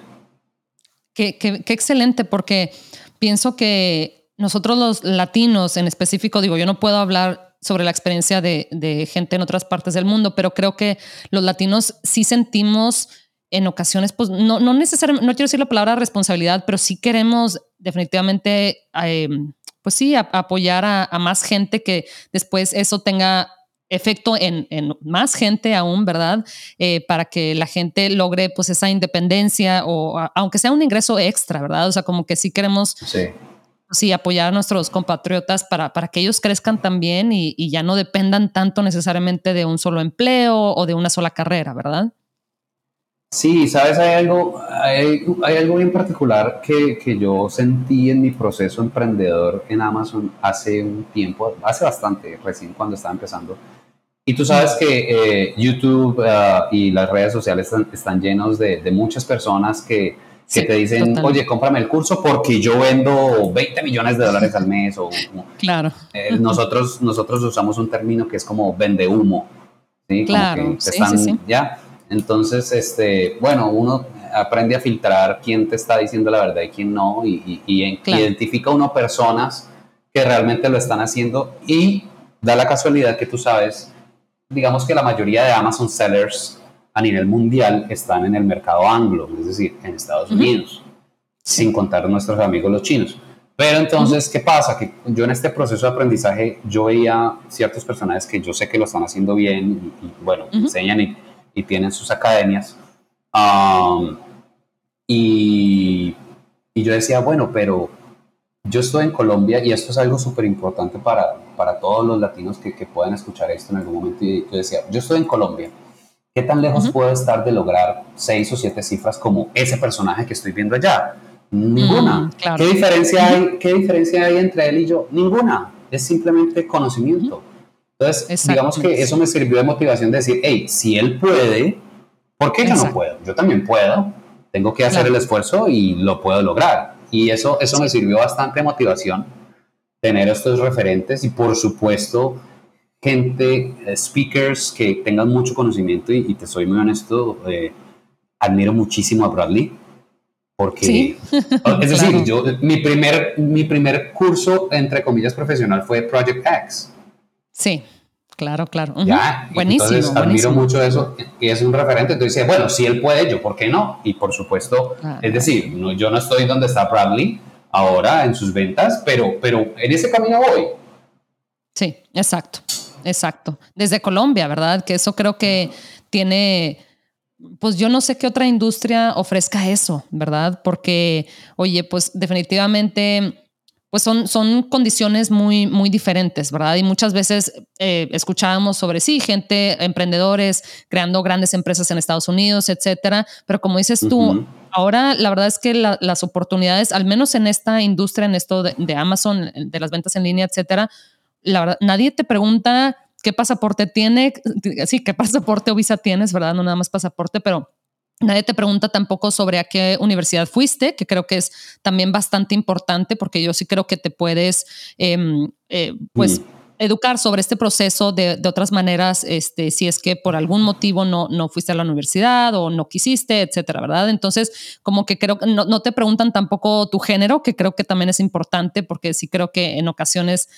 Qué, 1.13 1.37
qué, 1.37 1.61
excelente, 1.73 2.23
porque 2.23 2.71
pienso 3.19 3.55
que 3.55 4.31
nosotros 4.37 4.77
los 4.77 5.03
latinos 5.03 5.75
en 5.77 5.85
específico, 5.85 6.41
digo, 6.41 6.57
yo 6.57 6.65
no 6.65 6.79
puedo 6.79 6.97
hablar 6.97 7.57
sobre 7.61 7.83
la 7.83 7.91
experiencia 7.91 8.41
de, 8.41 8.69
de 8.71 9.05
gente 9.05 9.35
en 9.35 9.41
otras 9.41 9.65
partes 9.65 9.93
del 9.93 10.05
mundo, 10.05 10.33
pero 10.33 10.53
creo 10.53 10.77
que 10.77 10.97
los 11.29 11.43
latinos 11.43 11.95
sí 12.03 12.23
sentimos 12.23 13.09
en 13.51 13.67
ocasiones, 13.67 14.13
pues 14.13 14.29
no, 14.29 14.59
no 14.59 14.73
necesariamente, 14.73 15.25
no 15.25 15.33
quiero 15.33 15.45
decir 15.45 15.59
la 15.59 15.65
palabra 15.65 15.95
responsabilidad, 15.95 16.63
pero 16.65 16.77
sí 16.77 16.97
queremos 16.97 17.59
definitivamente, 17.79 18.89
em, 18.93 19.53
pues 19.81 19.95
sí, 19.95 20.15
apoyar 20.15 20.85
a, 20.85 21.19
más 21.19 21.43
gente 21.43 21.81
que 21.81 22.05
después 22.31 22.73
eso 22.73 22.99
tenga 22.99 23.49
efecto 23.89 24.35
en, 24.39 24.67
más 25.01 25.33
gente 25.33 25.73
aún, 25.73 26.05
¿verdad? 26.05 26.45
Eh, 26.77 27.03
para 27.07 27.25
que 27.25 27.55
la 27.55 27.65
gente 27.65 28.09
logre 28.11 28.51
pues 28.51 28.69
esa 28.69 28.89
independencia 28.89 29.83
o 29.85 30.19
aunque 30.35 30.59
sea 30.59 30.71
un 30.71 30.83
ingreso 30.83 31.17
extra, 31.17 31.61
¿verdad? 31.61 31.87
O 31.87 31.91
sea, 31.91 32.03
como 32.03 32.25
que 32.25 32.35
sí 32.35 32.51
queremos 32.51 32.95
sí. 33.89 34.11
apoyar 34.11 34.49
a 34.49 34.51
nuestros 34.51 34.91
compatriotas 34.91 35.63
para, 35.63 35.91
para 35.91 36.09
que 36.09 36.19
ellos 36.19 36.39
crezcan 36.39 36.81
también 36.81 37.31
y, 37.31 37.55
y, 37.57 37.71
ya 37.71 37.81
no 37.81 37.95
dependan 37.95 38.53
tanto 38.53 38.83
necesariamente 38.83 39.53
de 39.53 39.65
un 39.65 39.79
solo 39.79 40.01
empleo 40.01 40.75
o 40.75 40.85
de 40.85 40.93
una 40.93 41.09
sola 41.09 41.31
carrera, 41.31 41.73
¿verdad? 41.73 42.13
Sí, 43.31 43.67
sabes, 43.67 43.99
hay 43.99 44.15
algo, 44.15 44.59
hay, 44.69 45.23
hay 45.43 45.57
algo 45.57 45.75
bien 45.75 45.91
particular 45.91 46.61
que, 46.63 46.97
que, 46.97 47.17
yo 47.17 47.47
sentí 47.47 48.09
en 48.09 48.23
mi 48.23 48.31
proceso 48.31 48.81
emprendedor 48.81 49.65
en 49.69 49.81
Amazon 49.81 50.31
hace 50.41 50.83
un 50.83 51.03
tiempo, 51.13 51.55
hace 51.61 51.85
bastante, 51.85 52.39
recién 52.43 52.73
cuando 52.73 52.95
estaba 52.95 53.13
empezando. 53.13 53.55
Y 54.25 54.33
tú 54.33 54.45
sabes 54.45 54.75
que 54.79 55.07
eh, 55.09 55.53
YouTube 55.57 56.19
uh, 56.19 56.67
y 56.71 56.91
las 56.91 57.09
redes 57.09 57.33
sociales 57.33 57.65
están, 57.65 57.87
están 57.91 58.21
llenos 58.21 58.57
de, 58.57 58.81
de, 58.81 58.91
muchas 58.91 59.25
personas 59.25 59.81
que, 59.81 60.17
que 60.51 60.63
te 60.63 60.73
dicen, 60.73 61.17
oye, 61.23 61.45
cómprame 61.45 61.79
el 61.79 61.87
curso 61.87 62.21
porque 62.21 62.59
yo 62.59 62.79
vendo 62.79 63.51
20 63.51 63.81
millones 63.83 64.17
de 64.17 64.25
dólares 64.25 64.53
al 64.55 64.67
mes. 64.67 64.97
O, 64.97 65.09
claro. 65.57 65.91
Eh, 66.13 66.37
nosotros, 66.39 67.01
nosotros 67.01 67.43
usamos 67.43 67.77
un 67.77 67.89
término 67.89 68.27
que 68.27 68.37
es 68.37 68.45
como 68.45 68.75
vende 68.75 69.07
humo. 69.07 69.47
¿sí? 70.07 70.25
Claro, 70.25 70.75
sí, 70.77 70.91
sí, 70.91 71.17
sí. 71.17 71.39
¿ya? 71.47 71.78
Entonces, 72.09 72.71
este, 72.71 73.37
bueno, 73.39 73.69
uno 73.69 74.05
aprende 74.33 74.75
a 74.75 74.79
filtrar 74.79 75.39
quién 75.43 75.67
te 75.67 75.75
está 75.75 75.97
diciendo 75.97 76.31
la 76.31 76.45
verdad 76.45 76.61
y 76.61 76.69
quién 76.69 76.93
no, 76.93 77.21
y, 77.25 77.61
identifica 77.65 78.69
uno 78.69 78.93
personas 78.93 79.69
que 80.13 80.23
realmente 80.23 80.69
lo 80.69 80.77
están 80.77 80.99
haciendo 81.01 81.55
y 81.67 82.03
da 82.41 82.55
la 82.55 82.67
casualidad 82.67 83.17
que 83.17 83.25
tú 83.25 83.37
sabes, 83.37 83.91
digamos 84.49 84.85
que 84.85 84.95
la 84.95 85.03
mayoría 85.03 85.45
de 85.45 85.51
Amazon 85.51 85.89
sellers 85.89 86.59
a 86.93 87.01
nivel 87.01 87.25
mundial 87.25 87.85
están 87.89 88.25
en 88.25 88.35
el 88.35 88.43
mercado 88.43 88.87
anglo, 88.87 89.29
es 89.39 89.45
decir, 89.45 89.77
en 89.83 89.95
Estados 89.95 90.31
Unidos, 90.31 90.81
sin 91.43 91.71
contar 91.71 92.09
nuestros 92.09 92.39
amigos 92.39 92.71
los 92.71 92.81
chinos. 92.81 93.17
Pero 93.55 93.77
entonces, 93.77 94.29
¿qué 94.29 94.39
pasa? 94.39 94.79
Que 94.79 94.93
yo 95.05 95.25
en 95.25 95.31
este 95.31 95.49
proceso 95.49 95.85
de 95.85 95.91
aprendizaje, 95.91 96.59
yo 96.63 96.85
veía 96.85 97.33
ciertos 97.49 97.83
personajes 97.83 98.25
que 98.25 98.39
yo 98.39 98.53
sé 98.53 98.69
que 98.69 98.77
lo 98.77 98.85
están 98.85 99.03
haciendo 99.03 99.35
bien 99.35 99.91
y, 100.01 100.23
bueno, 100.23 100.45
enseñan 100.51 101.01
y 101.01 101.17
y 101.53 101.63
tienen 101.63 101.91
sus 101.91 102.11
academias. 102.11 102.75
y, 105.07 106.15
y, 106.73 106.83
yo 106.83 106.93
decía, 106.93 107.19
bueno, 107.19 107.51
pero 107.51 107.89
yo 108.63 108.79
estoy 108.79 109.05
en 109.05 109.11
Colombia 109.11 109.63
y 109.63 109.71
esto 109.71 109.91
es 109.91 109.97
algo 109.97 110.19
súper 110.19 110.45
importante 110.45 110.99
para, 110.99 111.35
para 111.55 111.79
todos 111.79 112.05
los 112.05 112.19
latinos 112.19 112.57
que, 112.57 112.75
que, 112.75 112.85
puedan 112.85 113.13
escuchar 113.13 113.51
esto 113.51 113.73
en 113.73 113.79
algún 113.79 113.95
momento. 113.95 114.23
Y 114.23 114.45
yo 114.51 114.57
decía, 114.57 114.79
yo 114.89 114.99
estoy 114.99 115.17
en 115.17 115.25
Colombia. 115.25 115.69
¿Qué 116.33 116.43
tan 116.43 116.61
lejos 116.61 116.89
puedo 116.89 117.11
estar 117.11 117.43
de 117.43 117.51
lograr 117.51 118.03
seis 118.15 118.51
o 118.53 118.55
siete 118.55 118.83
cifras 118.83 119.17
como 119.17 119.49
ese 119.53 119.77
personaje 119.77 120.25
que 120.25 120.33
estoy 120.33 120.51
viendo 120.51 120.75
allá? 120.75 121.15
Ninguna. 121.51 122.21
Mm, 122.21 122.29
¿Qué, 122.57 122.67
diferencia 122.67 123.27
hay, 123.27 123.57
¿Qué 123.59 123.73
diferencia 123.73 124.25
hay 124.25 124.37
entre 124.37 124.69
él 124.69 124.77
y 124.79 124.85
yo? 124.85 125.07
Ninguna. 125.11 125.71
Es 125.89 126.03
simplemente 126.03 126.67
conocimiento. 126.67 127.41
Entonces, 127.99 128.47
digamos 128.47 128.79
que 128.79 129.01
eso 129.01 129.17
me 129.17 129.27
sirvió 129.27 129.57
de 129.57 129.63
motivación 129.63 130.09
de 130.09 130.19
decir, 130.19 130.39
hey, 130.41 130.69
si 130.69 130.97
él 130.97 131.19
puede, 131.19 131.77
¿por 132.37 132.53
qué 132.53 132.65
yo 132.65 132.75
no 132.75 132.93
puedo? 132.93 133.17
Yo 133.25 133.35
también 133.35 133.65
puedo, 133.65 134.13
tengo 134.53 134.73
que 134.73 134.85
hacer 134.85 135.05
el 135.05 135.15
esfuerzo 135.17 135.67
y 135.67 135.95
lo 135.95 136.21
puedo 136.21 136.41
lograr. 136.41 136.95
Y 137.11 137.29
eso, 137.29 137.59
eso 137.59 137.77
me 137.81 137.89
sirvió 137.89 138.19
bastante 138.19 138.61
de 138.61 138.63
motivación, 138.63 139.25
tener 139.99 140.29
estos 140.29 140.59
referentes 140.59 141.25
y 141.25 141.29
por 141.29 141.57
supuesto 141.57 142.41
gente, 143.01 143.75
eh, 143.85 143.97
speakers 143.97 144.71
que 144.71 145.01
tengan 145.03 145.27
mucho 145.27 145.53
conocimiento 145.53 146.13
y, 146.13 146.33
te 146.35 146.47
soy 146.47 146.65
muy 146.65 146.77
honesto, 146.77 147.39
eh, 147.47 147.73
admiro 148.39 148.71
muchísimo 148.71 149.25
a 149.25 149.27
Bradley. 149.27 149.73
Porque, 150.55 151.17
es 151.81 151.89
decir, 151.89 152.23
yo, 152.25 152.43
mi, 152.61 152.77
primer, 152.77 153.33
mi 153.37 153.65
primer 153.65 154.13
curso, 154.13 154.69
entre 154.71 155.03
comillas, 155.03 155.33
profesional 155.33 155.83
fue 155.83 156.01
Project 156.03 156.45
X 156.45 156.93
Sí, 157.59 157.83
claro, 158.37 158.65
claro. 158.67 158.93
Ya, 159.05 159.49
buenísimo. 159.53 159.91
Entonces 159.91 160.15
admiro 160.15 160.51
mucho 160.51 160.81
eso 160.81 161.15
y 161.41 161.49
es 161.49 161.61
un 161.61 161.73
referente. 161.73 162.13
Entonces 162.13 162.47
bueno, 162.47 162.69
si 162.69 162.85
él 162.85 163.01
puede, 163.01 163.29
yo, 163.29 163.41
¿por 163.41 163.55
qué 163.57 163.67
no? 163.67 163.99
Y 164.05 164.13
por 164.13 164.33
supuesto, 164.33 164.95
es 165.21 165.33
decir, 165.33 165.73
no, 165.73 165.91
yo 165.91 166.09
no 166.09 166.17
estoy 166.17 166.45
donde 166.45 166.67
está 166.67 166.85
Bradley 166.85 167.41
ahora 167.71 168.23
en 168.23 168.33
sus 168.33 168.53
ventas, 168.53 169.03
pero, 169.05 169.35
pero 169.41 169.73
en 169.77 169.91
ese 169.91 170.09
camino 170.09 170.39
voy. 170.39 170.67
Sí, 171.75 171.97
exacto, 172.13 172.59
exacto. 173.03 173.59
Desde 173.75 173.99
Colombia, 173.99 174.47
¿verdad? 174.47 174.85
Que 174.85 174.93
eso 174.95 175.13
creo 175.13 175.37
que 175.37 175.69
tiene 176.09 176.79
pues 177.59 177.77
yo 177.77 177.87
no 177.89 178.01
sé 178.01 178.17
qué 178.17 178.27
otra 178.27 178.47
industria 178.47 179.13
ofrezca 179.15 179.69
eso, 179.69 180.03
¿verdad? 180.11 180.61
Porque, 180.63 181.27
oye, 181.55 181.83
pues 181.83 182.11
definitivamente 182.13 183.48
pues 183.89 184.03
son, 184.03 184.27
son 184.27 184.63
condiciones 184.63 185.31
muy, 185.31 185.65
muy 185.65 185.89
diferentes, 185.89 186.51
¿verdad? 186.51 186.75
Y 186.75 186.83
muchas 186.83 187.13
veces 187.13 187.51
eh, 187.79 188.07
escuchábamos 188.11 188.77
sobre, 188.77 188.99
sí, 188.99 189.19
gente, 189.19 189.83
emprendedores 189.83 190.63
creando 190.89 191.23
grandes 191.23 191.53
empresas 191.53 191.89
en 191.89 191.97
Estados 191.97 192.27
Unidos, 192.27 192.69
etcétera, 192.69 193.25
pero 193.47 193.59
como 193.59 193.79
dices 193.79 194.01
tú, 194.07 194.45
ahora 194.71 195.15
la 195.15 195.29
verdad 195.29 195.47
es 195.47 195.57
que 195.57 195.73
las 195.73 196.23
oportunidades, 196.23 196.91
al 196.91 197.05
menos 197.05 197.33
en 197.33 197.47
esta 197.47 197.81
industria, 197.81 198.25
en 198.25 198.35
esto 198.35 198.61
de, 198.61 198.95
Amazon, 198.95 199.51
de 199.55 199.79
las 199.79 199.89
ventas 199.89 200.15
en 200.15 200.23
línea, 200.23 200.45
etcétera, 200.45 200.89
la 201.41 201.61
verdad, 201.61 201.77
nadie 201.81 202.11
te 202.11 202.23
pregunta 202.23 202.95
qué 203.23 203.33
pasaporte 203.33 203.87
tiene, 203.87 204.33
sí, 204.85 205.03
qué 205.03 205.13
pasaporte 205.13 205.71
o 205.71 205.75
visa 205.75 205.97
tienes, 205.97 206.31
¿verdad? 206.31 206.53
No 206.53 206.63
nada 206.63 206.75
más 206.75 206.89
pasaporte, 206.89 207.39
pero 207.39 207.69
Nadie 208.21 208.43
te 208.43 208.53
pregunta 208.53 208.89
tampoco 208.89 209.31
sobre 209.31 209.59
a 209.59 209.63
qué 209.63 209.97
universidad 209.99 210.47
fuiste, 210.47 210.93
que 210.95 211.05
creo 211.05 211.25
que 211.25 211.37
es 211.37 211.51
también 211.81 212.11
bastante 212.11 212.53
importante 212.53 213.15
porque 213.15 213.41
yo 213.41 213.53
sí 213.53 213.65
creo 213.65 213.87
que 213.87 213.95
te 213.95 214.09
puedes, 214.09 214.65
em, 214.97 215.49
eh, 215.69 215.93
pues, 216.11 216.39
mm. 216.39 216.43
educar 216.79 217.17
sobre 217.17 217.39
este 217.39 217.55
proceso 217.55 218.11
de, 218.11 218.35
de, 218.35 218.49
otras 218.49 218.73
maneras, 218.73 219.23
este, 219.23 219.71
si 219.71 219.87
es 219.87 219.99
que 219.99 220.17
por 220.17 220.35
algún 220.35 220.63
motivo 220.63 221.05
no, 221.05 221.29
no 221.29 221.47
fuiste 221.47 221.71
a 221.71 221.75
la 221.75 221.83
universidad 221.83 222.53
o 222.55 222.69
no 222.69 222.89
quisiste, 222.89 223.41
etcétera, 223.41 223.79
¿verdad? 223.79 224.09
Entonces, 224.09 224.79
como 224.83 225.05
que 225.05 225.17
creo 225.17 225.37
que 225.37 225.45
no, 225.45 225.63
no, 225.63 225.81
te 225.81 225.93
preguntan 225.93 226.33
tampoco 226.33 226.89
tu 226.89 226.99
género, 226.99 227.41
que 227.41 227.55
creo 227.55 227.73
que 227.73 227.85
también 227.85 228.09
es 228.09 228.19
importante 228.19 228.83
porque 228.83 229.13
sí 229.13 229.29
creo 229.29 229.51
que 229.53 229.77
en 229.77 229.87
ocasiones 229.87 230.49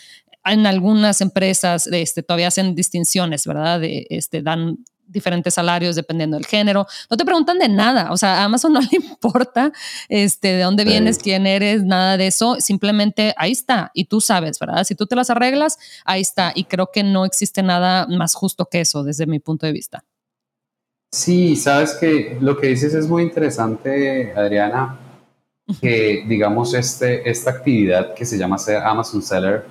en 0.45 0.65
algunas 0.65 1.21
empresas 1.21 1.87
este, 1.87 2.23
todavía 2.23 2.47
hacen 2.47 2.73
distinciones, 2.73 3.45
¿verdad? 3.45 3.79
De, 3.79 4.07
este, 4.09 4.41
dan 4.41 4.77
diferentes 5.11 5.53
salarios 5.53 5.95
dependiendo 5.95 6.37
del 6.37 6.45
género. 6.45 6.87
No 7.09 7.17
te 7.17 7.25
preguntan 7.25 7.59
de 7.59 7.69
nada. 7.69 8.11
O 8.11 8.17
sea, 8.17 8.41
a 8.41 8.43
Amazon 8.45 8.73
no 8.73 8.79
le 8.81 8.89
importa 8.91 9.71
este, 10.09 10.49
de 10.49 10.63
dónde 10.63 10.83
vienes, 10.83 11.19
quién 11.19 11.47
eres, 11.47 11.83
nada 11.83 12.17
de 12.17 12.27
eso. 12.27 12.57
Simplemente 12.59 13.33
ahí 13.37 13.51
está. 13.51 13.91
Y 13.93 14.05
tú 14.05 14.21
sabes, 14.21 14.59
¿verdad? 14.59 14.83
Si 14.83 14.95
tú 14.95 15.05
te 15.05 15.15
las 15.15 15.29
arreglas, 15.29 15.77
ahí 16.05 16.21
está. 16.21 16.51
Y 16.55 16.65
creo 16.65 16.91
que 16.91 17.03
no 17.03 17.25
existe 17.25 17.63
nada 17.63 18.07
más 18.07 18.35
justo 18.35 18.65
que 18.65 18.81
eso 18.81 19.03
desde 19.03 19.25
mi 19.25 19.39
punto 19.39 19.65
de 19.65 19.73
vista. 19.73 20.03
Sí, 21.11 21.57
sabes 21.57 21.93
que 21.95 22.37
lo 22.39 22.57
que 22.57 22.67
dices 22.67 22.93
es 22.93 23.07
muy 23.07 23.23
interesante, 23.23 24.33
Adriana, 24.33 24.97
que 25.81 26.23
digamos 26.25 26.73
este, 26.73 27.29
esta 27.29 27.51
actividad 27.51 28.13
que 28.13 28.25
se 28.25 28.37
llama 28.37 28.57
ser 28.57 28.77
Amazon 28.77 29.21
Seller 29.21 29.65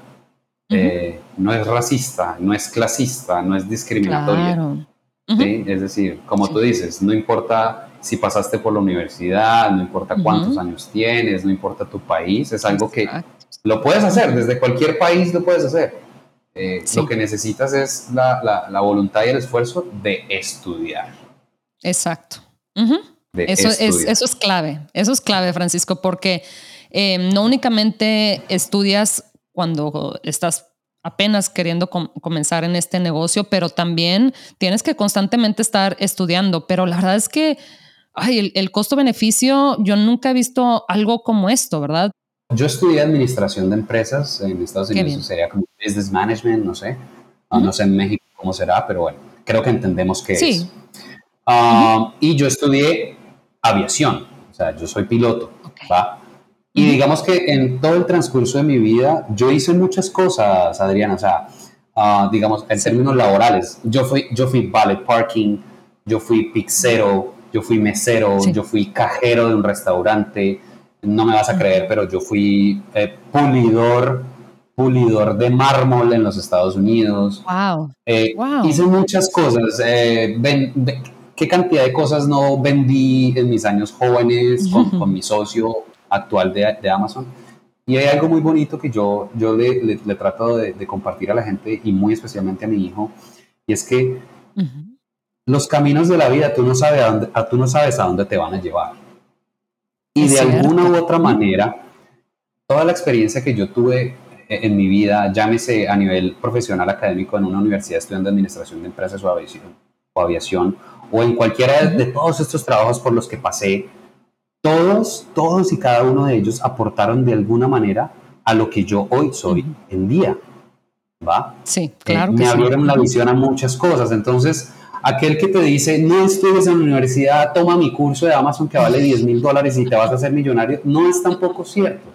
eh, 0.71 1.21
no 1.37 1.53
es 1.53 1.67
racista, 1.67 2.37
no 2.39 2.55
es 2.55 2.69
clasista, 2.69 3.43
no 3.43 3.57
es 3.57 3.69
discriminatoria. 3.69 4.55
Claro. 4.55 4.87
Es 5.27 5.81
decir, 5.81 6.21
como 6.27 6.49
tú 6.49 6.59
dices, 6.59 7.01
no 7.01 7.13
importa 7.13 7.89
si 8.01 8.17
pasaste 8.17 8.59
por 8.59 8.73
la 8.73 8.81
universidad, 8.81 9.71
no 9.71 9.83
importa 9.83 10.17
cuántos 10.21 10.59
años 10.59 10.89
tienes, 10.93 11.45
no 11.45 11.51
importa 11.51 11.85
tu 11.85 12.01
país, 12.01 12.51
es 12.53 12.65
algo 12.65 12.91
que 12.91 13.09
lo 13.63 13.83
puedes 13.83 14.03
hacer, 14.03 14.35
desde 14.35 14.59
cualquier 14.59 14.99
país 14.99 15.33
lo 15.33 15.45
puedes 15.45 15.65
hacer. 15.65 16.01
Eh, 16.53 16.85
lo 16.97 17.07
que 17.07 17.15
necesitas 17.15 17.73
es 17.73 18.09
la, 18.13 18.69
la, 18.69 18.81
voluntad 18.81 19.25
y 19.25 19.29
el 19.29 19.37
esfuerzo 19.37 19.87
de 20.03 20.25
estudiar. 20.29 21.15
Exacto. 21.81 22.39
eso, 22.75 23.69
Es, 23.69 23.81
eso 23.81 24.25
es 24.25 24.35
clave, 24.35 24.81
eso 24.93 25.13
es 25.13 25.21
clave, 25.21 25.53
Francisco, 25.53 26.03
porque 26.03 26.43
eh, 26.91 27.31
no 27.33 27.45
únicamente 27.45 28.43
estudias 28.49 29.25
cuando 29.53 30.19
estás 30.25 30.70
apenas 31.03 31.49
queriendo 31.49 31.89
comenzar 31.89 32.65
en 32.65 32.77
este 32.77 33.01
negocio, 33.01 33.45
pero 33.45 33.69
también 33.69 34.35
tienes 34.59 34.83
que 34.83 34.97
constantemente 34.97 35.63
estar 35.63 35.97
estudiando. 35.99 36.67
Pero 36.67 36.87
la 36.87 36.97
verdad 36.97 37.17
es 37.17 37.29
que 37.29 37.59
ay, 38.15 38.53
el, 38.55 38.71
costo-beneficio, 38.71 39.77
yo 39.83 39.97
nunca 39.97 40.31
he 40.31 40.35
visto 40.35 40.85
algo 40.89 41.23
como 41.23 41.49
esto, 41.51 41.81
¿verdad? 41.81 42.11
Yo 42.55 42.67
estudié 42.67 43.01
administración 43.01 43.71
de 43.71 43.77
empresas 43.77 44.41
en 44.41 44.63
Estados 44.63 44.91
Unidos, 44.91 45.25
sería 45.25 45.49
como 45.49 45.65
business 45.83 46.11
management, 46.11 46.65
no 46.65 46.75
sé. 46.75 46.97
Ah, 47.49 47.61
no 47.61 47.73
sé 47.73 47.85
en 47.85 47.97
México 47.97 48.25
cómo 48.37 48.53
será, 48.53 48.87
pero 48.87 49.03
bueno, 49.03 49.19
creo 49.45 49.63
que 49.63 49.71
entendemos 49.71 50.23
que 50.23 50.37
sí. 50.37 50.51
es. 50.51 50.67
Ah, 51.47 52.15
y 52.21 52.37
yo 52.37 52.47
estudié 52.47 53.17
aviación, 53.63 54.27
o 54.51 54.55
sea, 54.55 54.77
yo 54.77 54.87
soy 54.87 55.05
piloto, 55.05 55.53
¿va? 55.91 56.20
Y 56.73 56.89
digamos 56.89 57.23
que 57.23 57.53
en 57.53 57.81
todo 57.81 57.95
el 57.95 58.07
transcurso 58.07 58.59
de 58.59 58.65
mi 58.65 58.79
vida 58.79 59.27
yo 59.35 59.51
hice 59.51 59.73
muchas 59.73 60.09
cosas, 60.09 60.81
Adriana. 60.81 61.15
O 61.15 61.19
sea, 61.19 61.49
ah, 61.97 62.29
digamos, 62.31 62.65
en 62.69 62.83
términos 62.83 63.17
laborales. 63.17 63.81
Yo 63.85 64.05
fui, 64.05 64.27
yo 64.33 64.47
fui 64.47 64.67
valet 64.67 65.05
parking, 65.05 65.59
yo 66.05 66.21
fui 66.21 66.53
pixero, 66.53 67.35
yo 67.53 67.63
fui 67.63 67.79
mesero, 67.79 68.39
yo 68.53 68.63
fui 68.63 68.87
cajero 68.87 69.49
de 69.49 69.55
un 69.55 69.65
restaurante, 69.65 70.61
no 71.03 71.25
me 71.25 71.35
vas 71.35 71.49
a 71.49 71.59
creer, 71.59 71.87
pero 71.89 72.09
yo 72.09 72.21
fui 72.21 72.83
eh, 72.95 73.15
pulidor, 73.33 74.23
pulidor 74.75 75.37
de 75.37 75.51
mármol 75.51 76.13
en 76.13 76.23
los 76.23 76.37
Estados 76.37 76.77
Unidos. 76.77 77.43
Wow. 77.45 77.91
Eh, 78.07 78.35
hice 78.65 78.83
muchas 78.83 79.31
cosas. 79.31 79.81
Eh, 79.85 80.39
¿Qué 81.35 81.49
cantidad 81.49 81.85
de 81.85 81.93
cosas 81.93 82.29
no 82.29 82.61
vendí 82.61 83.33
en 83.37 83.49
mis 83.49 83.65
años 83.65 83.93
jóvenes 83.93 84.69
con, 84.69 85.11
mi 85.13 85.23
socio 85.23 85.85
actual 86.11 86.53
de, 86.53 86.91
Amazon? 86.91 87.27
Y 87.87 87.97
hay 87.97 88.07
algo 88.07 88.29
muy 88.29 88.41
bonito 88.41 88.79
que 88.79 88.91
yo, 88.91 89.31
yo 89.35 89.57
le, 89.57 89.97
trato 90.17 90.59
de, 90.59 90.87
compartir 90.87 91.31
a 91.31 91.35
la 91.35 91.43
gente 91.43 91.81
y 91.83 91.93
muy 91.93 92.13
especialmente 92.13 92.65
a 92.65 92.69
mi 92.69 92.85
hijo, 92.85 93.11
y 93.67 93.73
es 93.73 93.85
que 93.85 94.21
los 95.47 95.67
caminos 95.67 96.09
de 96.09 96.17
la 96.17 96.29
vida 96.29 96.53
tú 96.55 96.63
no 96.63 96.75
sabes 96.75 97.03
a 97.03 97.11
dónde, 97.11 97.29
tú 97.51 97.57
no 97.57 97.67
sabes 97.67 97.99
a 97.99 98.05
dónde 98.05 98.25
te 98.25 98.37
van 98.37 98.55
a 98.55 98.61
llevar. 98.61 98.93
Y 100.15 100.29
de 100.29 100.41
alguna 100.41 100.85
u 100.85 100.97
otra 100.97 101.19
manera, 101.19 101.83
toda 102.67 102.85
la 102.85 102.93
experiencia 102.93 103.43
que 103.43 103.55
yo 103.55 103.71
tuve 103.71 104.17
en 104.49 104.77
mi 104.77 104.89
vida, 104.89 105.33
llámese 105.33 105.89
a 105.89 105.97
nivel 105.97 106.37
profesional 106.41 106.89
académico 106.91 107.39
en 107.39 107.45
una 107.45 107.59
universidad 107.59 107.99
estudiando 107.99 108.29
administración 108.29 108.81
de 108.81 108.89
empresas 108.89 109.23
o 109.23 109.29
aviación, 109.29 109.77
o, 110.13 110.21
aviación, 110.21 110.77
o 111.11 111.23
en 111.23 111.37
cualquiera 111.37 111.87
de 111.87 112.07
todos 112.07 112.41
estos 112.41 112.65
trabajos 112.65 112.99
por 112.99 113.13
los 113.13 113.29
que 113.29 113.37
pasé, 113.37 113.89
todos, 114.63 115.27
todos 115.35 115.73
y 115.73 115.79
cada 115.79 116.03
uno 116.03 116.27
de 116.27 116.37
ellos 116.37 116.61
aportaron 116.63 117.25
de 117.25 117.33
alguna 117.33 117.69
manera 117.69 118.13
a 118.45 118.55
lo 118.55 118.69
que 118.69 118.85
yo 118.85 119.07
hoy 119.11 119.33
soy 119.33 119.65
en 119.89 120.09
día. 120.09 120.37
¿Va? 121.27 121.57
Sí, 121.65 121.93
claro. 122.03 122.33
Eh, 122.33 122.37
me 122.37 122.49
abrieron 122.49 122.87
la 122.87 122.97
visión 122.97 123.29
a 123.29 123.35
muchas 123.35 123.77
cosas. 123.77 124.11
Entonces, 124.11 124.73
aquel 125.03 125.39
que 125.39 125.49
te 125.49 125.61
dice, 125.61 125.99
no 125.99 126.25
estudies 126.25 126.67
en 126.67 126.79
la 126.79 126.85
universidad, 126.85 127.53
toma 127.53 127.77
mi 127.77 127.93
curso 127.93 128.27
de 128.27 128.35
Amazon 128.35 128.69
que 128.69 128.79
vale 128.79 128.99
10 128.99 129.25
mil 129.25 129.41
dólares 129.41 129.77
y 129.77 129.85
te 129.85 129.97
vas 129.97 130.11
a 130.11 130.15
hacer 130.15 130.33
millonario, 130.33 130.81
no 130.85 131.09
es 131.09 131.23
tampoco 131.23 131.65
cierto. 131.65 132.11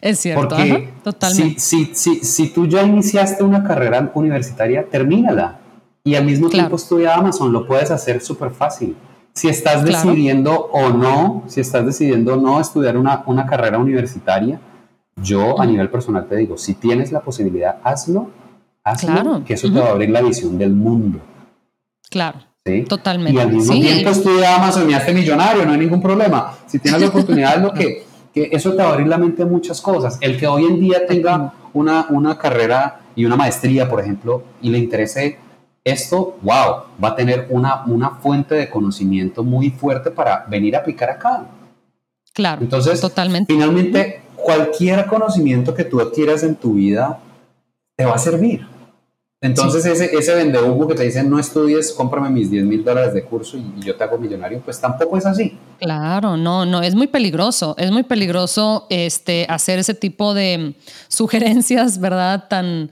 Es 0.00 0.20
cierto, 0.20 0.48
Porque 0.48 0.90
totalmente. 1.02 1.60
Si, 1.60 1.94
si, 1.94 2.16
si, 2.16 2.48
tú 2.52 2.66
ya 2.66 2.82
iniciaste 2.82 3.44
una 3.44 3.62
carrera 3.62 4.10
universitaria, 4.14 4.88
termínala. 4.88 5.60
Y 6.04 6.14
al 6.14 6.24
mismo 6.24 6.48
tiempo 6.48 6.76
estudia 6.76 7.14
Amazon, 7.14 7.52
lo 7.52 7.66
puedes 7.66 7.90
hacer 7.90 8.20
súper 8.20 8.50
fácil. 8.50 8.96
Si 9.38 9.46
estás 9.46 9.84
decidiendo 9.84 10.52
o 10.72 10.88
no, 10.88 11.44
si 11.46 11.60
estás 11.60 11.86
decidiendo 11.86 12.36
no 12.36 12.60
estudiar 12.60 12.96
una, 12.96 13.22
una 13.26 13.46
carrera 13.46 13.78
universitaria, 13.78 14.58
yo 15.14 15.60
a 15.60 15.64
nivel 15.64 15.88
personal 15.90 16.26
te 16.26 16.34
digo, 16.34 16.58
si 16.58 16.74
tienes 16.74 17.12
la 17.12 17.20
posibilidad, 17.20 17.76
hazlo, 17.84 18.30
hazlo, 18.82 19.44
que 19.44 19.54
eso 19.54 19.72
te 19.72 19.78
va 19.78 19.86
a 19.86 19.90
abrir 19.90 20.10
la 20.10 20.22
visión 20.22 20.58
del 20.58 20.72
mundo. 20.72 21.20
Claro. 22.10 22.40
Totalmente. 22.88 23.38
Y 23.38 23.40
al 23.40 23.52
mismo 23.52 23.74
tiempo 23.74 24.10
estudia 24.10 24.56
Amazon 24.56 24.90
y 24.90 24.94
hazte 24.94 25.14
millonario, 25.14 25.64
no 25.64 25.70
hay 25.70 25.78
ningún 25.78 26.02
problema. 26.02 26.54
Si 26.66 26.80
tienes 26.80 27.00
la 27.00 27.06
oportunidad, 27.10 27.58
es 27.58 27.62
lo 27.62 27.72
que, 27.72 28.06
que 28.34 28.48
eso 28.50 28.72
te 28.72 28.82
va 28.82 28.88
a 28.88 28.92
abrir 28.94 29.06
la 29.06 29.18
mente 29.18 29.44
a 29.44 29.46
muchas 29.46 29.80
cosas. 29.80 30.18
El 30.20 30.36
que 30.36 30.48
hoy 30.48 30.64
en 30.64 30.80
día 30.80 31.06
tenga 31.06 31.52
una, 31.74 32.06
una 32.10 32.36
carrera 32.36 33.02
y 33.14 33.24
una 33.24 33.36
maestría, 33.36 33.88
por 33.88 34.00
ejemplo, 34.00 34.42
y 34.60 34.70
le 34.70 34.78
interese 34.78 35.38
esto, 35.88 36.36
wow, 36.42 36.84
va 37.02 37.08
a 37.08 37.16
tener 37.16 37.46
una, 37.50 37.84
una 37.86 38.10
fuente 38.10 38.54
de 38.54 38.68
conocimiento 38.68 39.42
muy 39.42 39.70
fuerte 39.70 40.10
para 40.10 40.44
venir 40.48 40.76
a 40.76 40.80
aplicar 40.80 41.10
acá. 41.10 41.46
Claro, 42.32 42.62
entonces, 42.62 43.00
totalmente. 43.00 43.52
Finalmente, 43.52 44.22
cualquier 44.36 45.06
conocimiento 45.06 45.74
que 45.74 45.84
tú 45.84 46.00
adquieras 46.00 46.42
en 46.42 46.54
tu 46.54 46.74
vida 46.74 47.20
te 47.96 48.04
va 48.04 48.14
a 48.14 48.18
servir. 48.18 48.66
Entonces 49.40 49.86
ese, 49.86 50.06
ese 50.16 50.52
que 50.88 50.94
te 50.96 51.04
dice 51.04 51.22
no 51.22 51.38
estudies, 51.38 51.92
cómprame 51.92 52.28
mis 52.28 52.50
10 52.50 52.64
mil 52.64 52.82
dólares 52.82 53.14
de 53.14 53.22
curso 53.22 53.56
y, 53.56 53.84
yo 53.84 53.94
te 53.94 54.02
hago 54.02 54.18
millonario, 54.18 54.60
pues 54.64 54.80
tampoco 54.80 55.16
es 55.16 55.26
así. 55.26 55.56
Claro, 55.78 56.36
no, 56.36 56.66
no, 56.66 56.82
es 56.82 56.96
muy 56.96 57.06
peligroso, 57.06 57.76
es 57.78 57.92
muy 57.92 58.02
peligroso 58.02 58.88
este, 58.90 59.46
hacer 59.48 59.78
ese 59.78 59.94
tipo 59.94 60.34
de 60.34 60.74
sugerencias, 61.06 62.00
¿verdad? 62.00 62.48
Tan, 62.48 62.90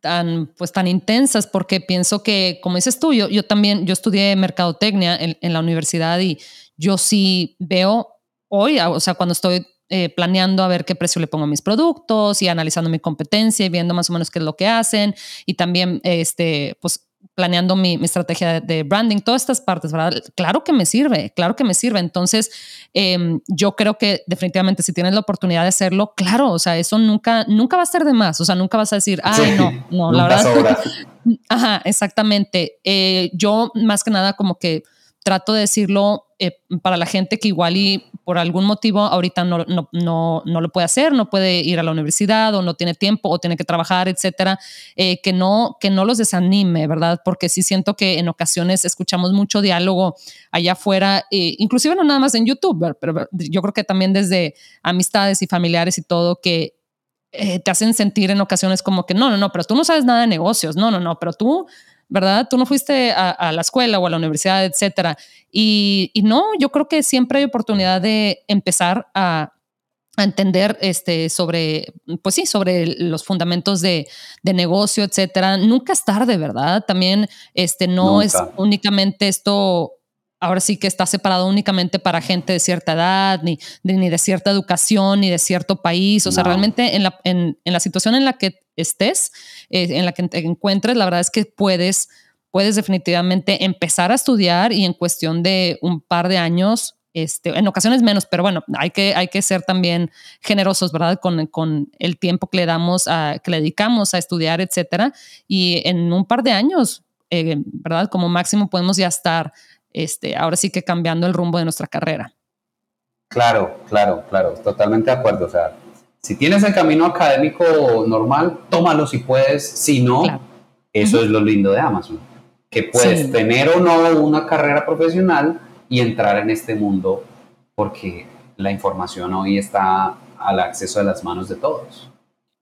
tan, 0.00 0.52
pues 0.56 0.72
tan 0.72 0.86
intensas, 0.86 1.46
porque 1.46 1.80
pienso 1.80 2.22
que, 2.22 2.60
como 2.62 2.76
dices 2.76 2.98
tú, 2.98 3.12
yo, 3.12 3.28
yo 3.28 3.42
también, 3.42 3.86
yo 3.86 3.92
estudié 3.92 4.34
mercadotecnia 4.36 5.16
en, 5.16 5.36
en 5.40 5.52
la 5.52 5.60
universidad 5.60 6.18
y 6.20 6.38
yo 6.76 6.98
sí 6.98 7.56
veo 7.58 8.08
hoy, 8.48 8.78
o 8.80 9.00
sea, 9.00 9.14
cuando 9.14 9.32
estoy 9.32 9.66
eh, 9.90 10.10
planeando 10.10 10.62
a 10.62 10.68
ver 10.68 10.84
qué 10.84 10.94
precio 10.94 11.18
le 11.18 11.26
pongo 11.26 11.44
a 11.44 11.46
mis 11.46 11.62
productos 11.62 12.42
y 12.42 12.48
analizando 12.48 12.90
mi 12.90 12.98
competencia 12.98 13.64
y 13.64 13.70
viendo 13.70 13.94
más 13.94 14.10
o 14.10 14.12
menos 14.12 14.30
qué 14.30 14.38
es 14.38 14.44
lo 14.44 14.54
que 14.54 14.66
hacen 14.66 15.14
y 15.46 15.54
también 15.54 16.02
este, 16.04 16.76
pues 16.82 17.07
planeando 17.34 17.76
mi, 17.76 17.94
estrategia 18.02 18.60
de, 18.60 18.82
branding, 18.82 19.18
todas 19.18 19.42
estas 19.42 19.60
partes, 19.60 19.92
¿verdad? 19.92 20.22
Claro 20.34 20.64
que 20.64 20.72
me 20.72 20.84
sirve, 20.84 21.32
claro 21.36 21.54
que 21.54 21.64
me 21.64 21.74
sirve. 21.74 22.00
Entonces, 22.00 22.50
em, 22.94 23.40
yo 23.46 23.76
creo 23.76 23.96
que 23.96 24.22
definitivamente 24.26 24.82
si 24.82 24.92
tienes 24.92 25.14
la 25.14 25.20
oportunidad 25.20 25.62
de 25.62 25.68
hacerlo, 25.68 26.14
claro, 26.16 26.50
o 26.50 26.58
sea, 26.58 26.76
eso 26.78 26.98
nunca, 26.98 27.44
nunca 27.46 27.76
va 27.76 27.84
a 27.84 27.86
ser 27.86 28.04
de 28.04 28.12
más, 28.12 28.40
o 28.40 28.44
sea, 28.44 28.54
nunca 28.54 28.76
vas 28.76 28.92
a 28.92 28.96
decir, 28.96 29.20
ay, 29.22 29.54
no, 29.56 29.72
no, 29.90 30.12
la 30.12 30.24
verdad. 30.24 30.78
Ajá, 31.48 31.80
exactamente. 31.84 32.78
Eh, 32.84 33.30
yo 33.34 33.70
más 33.74 34.02
que 34.02 34.10
nada 34.10 34.32
como 34.32 34.58
que 34.58 34.82
trato 35.28 35.52
de 35.52 35.60
decirlo 35.60 36.24
eh, 36.38 36.52
para 36.80 36.96
la 36.96 37.04
gente 37.04 37.38
que 37.38 37.48
igual 37.48 37.76
y 37.76 38.02
por 38.24 38.38
algún 38.38 38.64
motivo 38.64 39.00
ahorita 39.00 39.44
no, 39.44 39.58
no, 39.66 39.90
no, 39.92 40.42
no, 40.46 40.60
lo 40.62 40.70
puede 40.70 40.86
hacer, 40.86 41.12
no 41.12 41.28
puede 41.28 41.60
ir 41.60 41.78
a 41.78 41.82
la 41.82 41.90
universidad 41.90 42.54
o 42.54 42.62
no 42.62 42.72
tiene 42.72 42.94
tiempo 42.94 43.28
o 43.28 43.38
tiene 43.38 43.54
que 43.58 43.64
trabajar, 43.64 44.08
etcétera, 44.08 44.58
eh, 44.96 45.20
que, 45.20 45.34
no, 45.34 45.76
que 45.82 45.90
no 45.90 46.06
los 46.06 46.16
desanime, 46.16 46.86
¿verdad? 46.86 47.20
Porque 47.26 47.50
sí 47.50 47.62
siento 47.62 47.94
que 47.94 48.18
en 48.18 48.30
ocasiones 48.30 48.86
escuchamos 48.86 49.34
mucho 49.34 49.60
diálogo 49.60 50.16
allá 50.50 50.72
afuera, 50.72 51.26
eh, 51.30 51.56
inclusive 51.58 51.94
no 51.94 52.04
nada 52.04 52.20
más 52.20 52.34
en 52.34 52.46
YouTube, 52.46 52.96
pero 52.98 53.28
yo 53.32 53.60
creo 53.60 53.74
que 53.74 53.84
también 53.84 54.14
desde 54.14 54.54
amistades 54.82 55.42
y 55.42 55.46
familiares 55.46 55.98
y 55.98 56.02
todo, 56.04 56.40
que 56.40 56.74
te 57.30 57.70
hacen 57.70 57.92
sentir 57.92 58.30
en 58.30 58.40
ocasiones 58.40 58.82
como 58.82 59.04
que 59.04 59.12
no, 59.12 59.28
no, 59.28 59.36
no, 59.36 59.52
pero 59.52 59.62
tú 59.64 59.74
no 59.74 59.84
sabes 59.84 60.06
nada 60.06 60.22
de 60.22 60.26
negocios, 60.26 60.76
no, 60.76 60.90
no, 60.90 60.98
no, 60.98 61.18
pero 61.18 61.34
tú 61.34 61.66
¿verdad? 62.08 62.46
Tú 62.48 62.56
no 62.56 62.66
fuiste 62.66 63.12
a, 63.12 63.52
la 63.52 63.60
escuela 63.60 63.98
o 63.98 64.06
a 64.06 64.10
la 64.10 64.16
universidad, 64.16 64.64
etcétera. 64.64 65.16
Y, 65.50 66.12
no, 66.24 66.44
yo 66.58 66.70
creo 66.70 66.88
que 66.88 67.02
siempre 67.02 67.40
hay 67.40 67.44
oportunidad 67.44 68.00
de 68.00 68.44
empezar 68.48 69.08
a, 69.14 69.52
entender 70.16 70.76
este, 70.80 71.28
sobre, 71.28 71.94
pues 72.22 72.34
sí, 72.34 72.44
sobre 72.44 72.86
los 72.86 73.22
fundamentos 73.22 73.80
de, 73.80 74.08
negocio, 74.42 75.04
etcétera. 75.04 75.58
Nunca 75.58 75.92
es 75.92 76.04
tarde, 76.04 76.36
¿verdad? 76.36 76.84
También 76.84 77.28
este, 77.54 77.86
no 77.86 78.20
es 78.20 78.36
únicamente 78.56 79.28
esto 79.28 79.97
ahora 80.40 80.60
sí 80.60 80.76
que 80.76 80.86
está 80.86 81.06
separado 81.06 81.46
únicamente 81.46 81.98
para 81.98 82.20
gente 82.20 82.52
de 82.52 82.60
cierta 82.60 82.92
edad, 82.92 83.40
ni 83.42 83.58
de, 83.82 83.94
ni 83.94 84.08
de 84.08 84.18
cierta 84.18 84.50
educación, 84.50 85.20
ni 85.20 85.30
de 85.30 85.38
cierto 85.38 85.82
país. 85.82 86.26
O 86.26 86.32
sea, 86.32 86.44
realmente 86.44 86.96
en 86.96 87.02
la, 87.02 87.18
en, 87.24 87.58
en 87.64 87.72
la, 87.72 87.80
situación 87.80 88.14
en 88.14 88.24
la 88.24 88.34
que 88.34 88.60
estés, 88.76 89.32
eh, 89.70 89.88
en 89.90 90.04
la 90.04 90.12
que 90.12 90.22
te 90.28 90.38
encuentres, 90.38 90.96
la 90.96 91.04
verdad 91.04 91.20
es 91.20 91.30
que 91.30 91.44
puedes, 91.44 92.08
puedes 92.50 92.76
definitivamente 92.76 93.64
empezar 93.64 94.12
a 94.12 94.14
estudiar 94.14 94.72
y 94.72 94.84
en 94.84 94.92
cuestión 94.92 95.42
de 95.42 95.78
un 95.82 96.00
par 96.00 96.28
de 96.28 96.38
años 96.38 96.94
este, 97.14 97.58
en 97.58 97.66
ocasiones 97.66 98.02
menos, 98.02 98.26
pero 98.26 98.42
bueno, 98.42 98.62
hay 98.78 98.90
que, 98.90 99.14
hay 99.14 99.28
que 99.28 99.42
ser 99.42 99.62
también 99.62 100.10
generosos, 100.40 100.92
¿verdad? 100.92 101.18
Con, 101.20 101.46
con, 101.46 101.90
el 101.98 102.18
tiempo 102.18 102.48
que 102.48 102.58
le 102.58 102.66
damos, 102.66 103.08
a, 103.08 103.38
que 103.42 103.50
le 103.50 103.58
dedicamos 103.58 104.14
a 104.14 104.18
estudiar, 104.18 104.60
etcétera. 104.60 105.12
Y 105.48 105.82
en 105.84 106.12
un 106.12 106.24
par 106.24 106.42
de 106.42 106.52
años, 106.52 107.02
eh, 107.30 107.56
¿verdad? 107.64 108.08
Como 108.08 108.28
máximo 108.28 108.70
podemos 108.70 108.96
ya 108.96 109.08
estar 109.08 109.52
este, 109.92 110.36
ahora 110.36 110.56
sí 110.56 110.70
que 110.70 110.82
cambiando 110.82 111.26
el 111.26 111.34
rumbo 111.34 111.58
de 111.58 111.64
nuestra 111.64 111.86
carrera. 111.86 112.34
Claro, 113.28 113.80
claro, 113.88 114.24
claro, 114.28 114.54
totalmente 114.54 115.10
de 115.10 115.16
acuerdo. 115.16 115.46
O 115.46 115.50
sea, 115.50 115.76
si 116.22 116.36
tienes 116.36 116.62
el 116.62 116.74
camino 116.74 117.04
académico 117.06 117.64
normal, 118.06 118.60
tómalo 118.68 119.06
si 119.06 119.18
puedes, 119.18 119.68
si 119.68 120.02
no, 120.02 120.24
eso 120.92 121.22
es 121.22 121.30
lo 121.30 121.40
lindo 121.40 121.72
de 121.72 121.80
Amazon, 121.80 122.18
que 122.70 122.84
puedes 122.84 123.30
tener 123.30 123.68
o 123.68 123.80
no 123.80 124.20
una 124.20 124.46
carrera 124.46 124.84
profesional 124.84 125.60
y 125.88 126.00
entrar 126.00 126.38
en 126.38 126.50
este 126.50 126.74
mundo 126.74 127.24
porque 127.74 128.26
la 128.56 128.70
información 128.70 129.32
hoy 129.34 129.58
está 129.58 130.16
al 130.38 130.60
acceso 130.60 130.98
de 130.98 131.04
las 131.04 131.22
manos 131.22 131.48
de 131.48 131.56
todos. 131.56 132.10